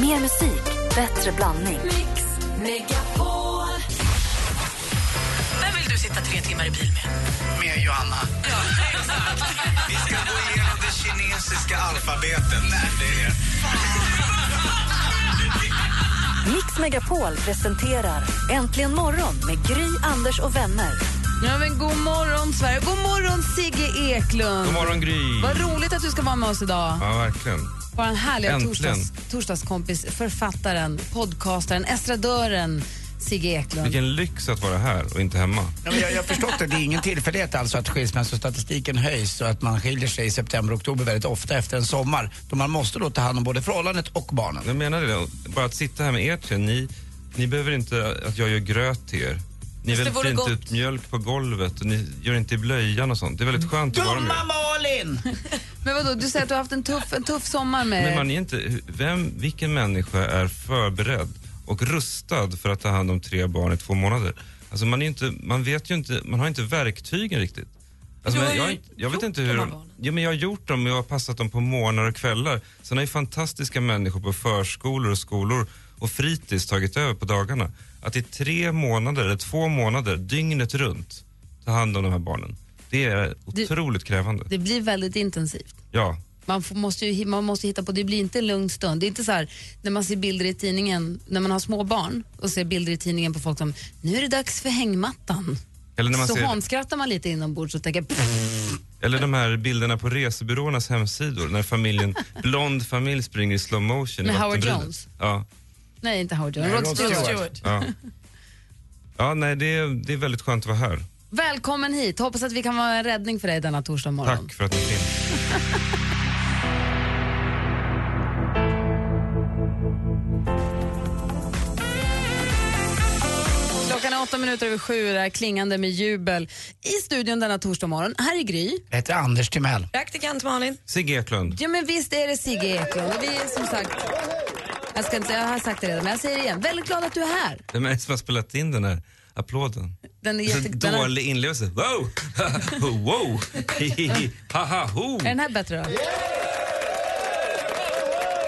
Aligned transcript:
Mer 0.00 0.20
musik, 0.20 0.64
bättre 0.94 1.32
blandning. 1.32 1.78
Mix 1.84 2.24
Megapol. 2.58 3.68
Vem 5.60 5.74
vill 5.76 5.88
du 5.90 5.98
sitta 5.98 6.14
tre 6.14 6.40
timmar 6.40 6.66
i 6.66 6.70
bil 6.70 6.92
med? 6.92 7.04
med 7.60 7.84
Johanna. 7.84 8.16
Vi 9.88 9.94
ska 9.94 10.14
gå 10.14 10.36
igenom 10.50 10.78
det 10.80 10.92
kinesiska 10.92 11.78
alfabetet. 11.78 12.62
Nej, 12.70 12.90
det 12.98 13.22
är 13.22 13.32
Mix 16.54 16.78
Megapol 16.78 17.36
presenterar 17.36 18.24
Äntligen 18.50 18.94
morgon 18.94 19.34
med 19.46 19.66
Gry, 19.66 19.88
Anders 20.02 20.40
och 20.40 20.56
vänner. 20.56 20.92
Ja, 21.44 21.58
men 21.58 21.78
god 21.78 21.96
morgon, 21.96 22.52
Sverige. 22.52 22.80
God 22.80 22.98
morgon, 22.98 23.42
Sigge 23.42 24.14
Eklund. 24.14 24.64
God 24.64 24.74
morgon 24.74 25.00
Gry. 25.00 25.42
Vad 25.42 25.60
roligt 25.60 25.92
att 25.92 26.02
du 26.02 26.10
ska 26.10 26.22
vara 26.22 26.36
med 26.36 26.48
oss 26.48 26.62
idag. 26.62 26.98
Ja, 27.00 27.18
verkligen. 27.18 27.77
Vår 27.98 28.04
härliga 28.04 28.60
torsdags, 28.60 29.12
torsdagskompis, 29.30 30.04
författaren, 30.08 30.98
podcastaren, 31.12 31.84
estradören 31.84 32.82
Sigge 33.18 33.48
Eklund. 33.48 33.84
Vilken 33.84 34.16
lyx 34.16 34.48
att 34.48 34.62
vara 34.62 34.78
här 34.78 35.04
och 35.14 35.20
inte 35.20 35.38
hemma. 35.38 35.62
Ja, 35.84 35.92
jag 35.92 36.16
har 36.16 36.22
förstått 36.22 36.58
det. 36.58 36.66
Det 36.66 36.76
är 36.76 36.80
ingen 36.80 37.02
tillfällighet 37.02 37.54
alltså 37.54 37.78
att 37.78 37.88
skilsmässostatistiken 37.88 38.98
höjs 38.98 39.40
och 39.40 39.48
att 39.48 39.62
man 39.62 39.80
skiljer 39.80 40.08
sig 40.08 40.26
i 40.26 40.30
september 40.30 40.72
och 40.72 40.78
oktober 40.78 41.04
väldigt 41.04 41.24
ofta 41.24 41.58
efter 41.58 41.76
en 41.76 41.84
sommar. 41.84 42.30
Då 42.50 42.56
man 42.56 42.70
måste 42.70 42.98
då 42.98 43.10
ta 43.10 43.20
hand 43.20 43.38
om 43.38 43.44
både 43.44 43.62
förhållandet 43.62 44.08
och 44.08 44.28
barnen. 44.32 44.62
Jag 44.66 44.76
menar 44.76 45.02
det. 45.02 45.26
Bara 45.48 45.64
att 45.64 45.74
sitta 45.74 46.04
här 46.04 46.12
med 46.12 46.24
er 46.24 46.36
tre, 46.36 46.58
ni, 46.58 46.88
ni 47.36 47.46
behöver 47.46 47.72
inte 47.72 48.16
att 48.28 48.38
jag 48.38 48.48
gör 48.48 48.58
gröt 48.58 49.08
till 49.08 49.22
er. 49.22 49.38
Ni 49.82 49.92
det 49.92 49.96
väldigt 49.98 50.16
vore 50.16 50.28
fint 50.28 50.36
gott. 50.38 50.50
ut 50.50 50.70
mjölk 50.70 51.10
på 51.10 51.18
golvet 51.18 51.80
och 51.80 51.86
ni 51.86 52.06
gör 52.22 52.34
inte 52.34 52.54
i 52.54 52.58
blöjan 52.58 53.10
och 53.10 53.18
sånt. 53.18 53.38
Det 53.38 53.44
är 53.44 53.50
väldigt 53.52 53.70
skönt 53.70 53.98
att 53.98 54.06
vara 54.06 54.20
med. 54.20 54.28
Dumma 54.30 54.44
Malin! 54.44 55.20
Men 55.84 55.94
vadå, 55.94 56.14
du 56.14 56.28
säger 56.28 56.42
att 56.42 56.48
du 56.48 56.54
har 56.54 56.58
haft 56.60 56.72
en 56.72 56.82
tuff, 56.82 57.12
en 57.12 57.24
tuff 57.24 57.46
sommar 57.46 57.84
med... 57.84 58.02
Men 58.04 58.14
man 58.16 58.30
är 58.30 58.38
inte, 58.38 58.78
vem, 58.86 59.32
vilken 59.38 59.74
människa 59.74 60.24
är 60.26 60.48
förberedd 60.48 61.28
och 61.66 61.82
rustad 61.82 62.50
för 62.50 62.68
att 62.68 62.80
ta 62.80 62.88
hand 62.88 63.10
om 63.10 63.20
tre 63.20 63.46
barn 63.46 63.72
i 63.72 63.76
två 63.76 63.94
månader? 63.94 64.32
Alltså 64.70 64.86
man, 64.86 65.02
är 65.02 65.06
inte, 65.06 65.32
man 65.42 65.62
vet 65.64 65.90
ju 65.90 65.94
inte, 65.94 66.20
man 66.24 66.40
har 66.40 66.48
inte 66.48 66.62
verktygen 66.62 67.40
riktigt. 67.40 67.68
Alltså, 68.24 68.40
Du 68.40 68.46
har 68.46 68.52
men 68.54 68.62
jag, 68.64 68.72
ju 68.72 68.78
jag 68.96 69.10
vet 69.10 69.14
gjort 69.14 69.22
inte 69.22 69.40
de 69.40 69.46
hur 69.46 69.54
här 69.54 69.60
de, 69.60 69.70
barnen. 69.70 69.88
ja, 70.00 70.12
men 70.12 70.22
Jag 70.22 70.30
har 70.30 70.34
gjort 70.34 70.68
dem 70.68 70.84
och 70.86 70.90
jag 70.90 70.96
har 70.96 71.02
passat 71.02 71.36
dem 71.36 71.50
på 71.50 71.60
morgnar 71.60 72.02
och 72.08 72.16
kvällar. 72.16 72.60
Sen 72.82 72.96
har 72.98 73.02
ju 73.02 73.08
fantastiska 73.08 73.80
människor 73.80 74.20
på 74.20 74.32
förskolor 74.32 75.10
och 75.12 75.18
skolor 75.18 75.66
och 75.98 76.10
fritids 76.10 76.66
tagit 76.66 76.96
över 76.96 77.14
på 77.14 77.24
dagarna. 77.24 77.70
Att 78.00 78.16
i 78.16 78.22
tre 78.22 78.72
månader, 78.72 79.24
eller 79.24 79.36
två 79.36 79.68
månader, 79.68 80.16
dygnet 80.16 80.74
runt, 80.74 81.24
ta 81.64 81.70
hand 81.70 81.96
om 81.96 82.02
de 82.02 82.12
här 82.12 82.18
barnen. 82.18 82.56
Det 82.90 83.04
är 83.04 83.34
Det- 83.46 83.64
otroligt 83.64 84.04
krävande. 84.04 84.44
Det 84.48 84.58
blir 84.58 84.80
väldigt 84.80 85.16
intensivt. 85.16 85.74
Ja. 85.92 86.16
Man, 86.44 86.62
får, 86.62 86.74
måste 86.74 87.06
ju, 87.06 87.24
man 87.26 87.44
måste 87.44 87.66
hitta 87.66 87.82
på, 87.82 87.92
det 87.92 88.04
blir 88.04 88.18
inte 88.18 88.38
en 88.38 88.46
lugn 88.46 88.68
stund. 88.70 89.00
Det 89.00 89.06
är 89.06 89.08
inte 89.08 89.24
så 89.24 89.32
här 89.32 89.48
när 89.82 89.90
man 89.90 90.04
ser 90.04 90.16
bilder 90.16 90.44
i 90.44 90.54
tidningen, 90.54 91.20
när 91.26 91.40
man 91.40 91.50
har 91.50 91.58
små 91.58 91.84
barn 91.84 92.24
och 92.40 92.50
ser 92.50 92.64
bilder 92.64 92.92
i 92.92 92.96
tidningen 92.96 93.32
på 93.32 93.40
folk 93.40 93.58
som, 93.58 93.74
nu 94.00 94.16
är 94.16 94.20
det 94.22 94.28
dags 94.28 94.60
för 94.60 94.68
hängmattan. 94.68 95.58
Eller 95.96 96.10
när 96.10 96.18
man 96.18 96.28
så 96.28 96.34
ser... 96.34 96.42
hånskrattar 96.44 96.96
man 96.96 97.08
lite 97.08 97.28
inombords 97.28 97.74
och 97.74 97.82
tänker, 97.82 98.02
pff, 98.02 98.78
Eller 99.00 99.20
de 99.20 99.34
här 99.34 99.56
bilderna 99.56 99.96
på 99.98 100.08
resebyråernas 100.08 100.88
hemsidor 100.88 101.48
när 101.48 101.62
familjen, 101.62 102.14
blond 102.42 102.86
familj 102.86 103.22
springer 103.22 103.54
i 103.56 103.58
slow 103.58 103.82
motion 103.82 104.26
Med 104.26 104.36
Howard. 104.36 104.64
Jones? 104.64 105.08
Ja. 105.18 105.44
Nej 106.00 106.20
inte 106.20 106.34
Howard 106.34 106.56
Jones, 106.56 106.68
Nej, 106.72 106.76
Rod 106.80 106.86
Rod 106.86 106.96
Stewart. 106.96 107.24
Stewart. 107.24 107.60
ja. 107.64 107.82
Ja, 109.20 109.34
nej, 109.34 109.56
det 109.56 109.66
är, 109.74 110.04
det 110.06 110.12
är 110.12 110.16
väldigt 110.16 110.42
skönt 110.42 110.62
att 110.64 110.78
vara 110.78 110.78
här. 110.90 110.98
Välkommen 111.30 111.94
hit, 111.94 112.18
hoppas 112.18 112.42
att 112.42 112.52
vi 112.52 112.62
kan 112.62 112.76
vara 112.76 112.94
en 112.94 113.04
räddning 113.04 113.40
för 113.40 113.48
dig 113.48 113.60
denna 113.60 113.82
torsdag 113.82 114.10
morgon. 114.10 114.38
Tack 114.48 114.52
för 114.52 114.64
att 114.64 114.72
ni 114.72 114.78
finns. 114.78 115.28
Klockan 123.88 124.12
är 124.12 124.22
åtta 124.22 124.38
minuter 124.38 124.66
över 124.66 124.78
sju, 124.78 125.12
det 125.12 125.18
är 125.20 125.28
klingande 125.30 125.78
med 125.78 125.90
jubel 125.90 126.48
i 126.82 127.02
studion 127.04 127.40
denna 127.40 127.58
torsdag 127.58 127.86
morgon. 127.86 128.14
Här 128.18 128.38
är 128.38 128.42
Gry. 128.42 128.78
Jag 128.90 128.96
heter 128.96 129.14
Anders 129.14 129.50
Timell. 129.50 129.86
Praktikant 129.92 130.44
Malin. 130.44 130.76
Sigge 130.86 131.14
Eklund. 131.20 131.56
Ja 131.60 131.68
men 131.68 131.86
visst 131.86 132.12
är 132.12 132.28
det 132.28 132.36
Sigge 132.36 132.66
Eklund 132.66 133.12
vi 133.20 133.26
är 133.26 133.46
som 133.56 133.66
sagt, 133.66 133.90
jag, 134.98 135.04
ska 135.04 135.16
inte, 135.16 135.32
jag 135.32 135.46
har 135.48 135.58
sagt 135.58 135.80
det 135.80 135.86
redan 135.88 136.04
men 136.04 136.10
jag 136.10 136.20
säger 136.20 136.36
det 136.38 136.44
igen, 136.44 136.60
väldigt 136.60 136.86
glad 136.86 137.04
att 137.04 137.14
du 137.14 137.22
är 137.22 137.26
här. 137.48 137.58
Vem 137.72 137.86
är 137.86 137.90
det 137.90 137.98
som 137.98 138.12
har 138.12 138.18
spelat 138.18 138.54
in 138.54 138.70
den 138.70 138.84
här 138.84 139.02
applåden? 139.34 139.96
Den 140.20 140.40
är, 140.40 140.44
jätte, 140.44 140.68
den 140.68 140.94
är, 140.94 140.98
dålig 140.98 141.22
inlevelse. 141.26 141.64
Wow! 141.64 142.10
wow! 143.04 143.40
Haha! 144.52 144.86
Ho! 144.86 145.18
är 145.20 145.24
den 145.24 145.40
här 145.40 145.48
bättre 145.48 145.76
då? 145.76 145.84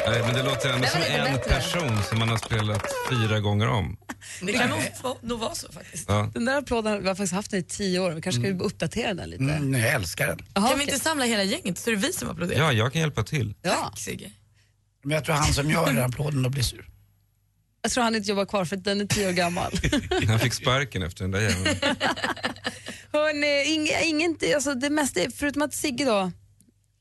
Nej, 0.09 0.23
men 0.23 0.35
det 0.35 0.43
låter 0.43 0.69
ändå 0.69 0.81
Den 0.83 0.91
som 0.91 1.01
var 1.01 1.07
lite 1.09 1.19
en 1.29 1.35
bättre. 1.37 1.51
person 1.55 2.03
som 2.09 2.19
man 2.19 2.29
har 2.29 2.37
spelat 2.37 2.87
fyra 3.11 3.41
gånger 3.41 3.69
om. 3.69 3.97
Det 4.43 4.53
kan 4.53 4.71
nog, 4.71 4.81
få- 5.03 5.19
nog 5.23 5.41
vara 5.41 5.55
så 5.55 5.73
faktiskt. 5.73 6.05
Ja. 6.09 6.31
Den 6.35 6.45
där 6.45 6.59
applåden, 6.59 7.03
vi 7.03 7.09
har 7.09 7.15
faktiskt 7.15 7.33
haft 7.33 7.51
den 7.51 7.61
i 7.61 7.63
tio 7.63 7.99
år, 8.01 8.11
vi 8.11 8.23
kanske 8.23 8.41
ska 8.43 8.65
uppdatera 8.65 9.15
den 9.15 9.31
lite. 9.31 9.43
Mm, 9.45 9.75
jag 9.81 9.89
älskar 9.95 10.27
den. 10.27 10.39
Jaha, 10.55 10.69
Kan 10.69 10.79
vi 10.79 10.85
okej. 10.85 10.95
inte 10.95 11.05
samla 11.05 11.25
hela 11.25 11.43
gänget 11.43 11.79
så 11.79 11.91
är 11.91 11.95
det 11.95 12.01
vi 12.07 12.13
som 12.13 12.31
applåderar? 12.31 12.61
ja, 12.63 12.73
jag 12.73 12.93
kan 12.93 13.01
hjälpa 13.01 13.23
till. 13.23 13.55
Ja, 13.63 13.75
Tack 13.91 13.99
Sigge. 13.99 14.31
Men 15.03 15.15
jag 15.15 15.25
tror 15.25 15.35
han 15.35 15.53
som 15.55 15.71
gör 15.71 15.87
den 15.87 16.05
applåden 16.05 16.43
då 16.43 16.49
blir 16.51 16.63
sur. 16.63 16.89
jag 17.83 17.93
tror 17.93 18.05
han 18.05 18.15
inte 18.15 18.29
jobbar 18.29 18.45
kvar 18.47 18.65
för 18.65 18.77
att 18.77 18.85
den 18.85 19.01
är 19.01 19.05
tio 19.07 19.29
år 19.29 19.33
gammal. 19.33 19.73
Han 20.29 20.39
fick 20.39 20.53
sparken 20.53 21.03
efter 21.03 21.25
den 21.25 21.31
där 21.31 21.41
jäveln. 21.41 21.77
Hörrni, 23.13 23.75
ing, 23.75 23.89
ingen, 24.05 24.37
alltså 24.55 24.75
det 24.75 24.91
mesta, 24.91 25.21
är- 25.21 25.31
förutom 25.31 25.63
att 25.63 25.75
Sigge 25.75 26.05
då 26.05 26.33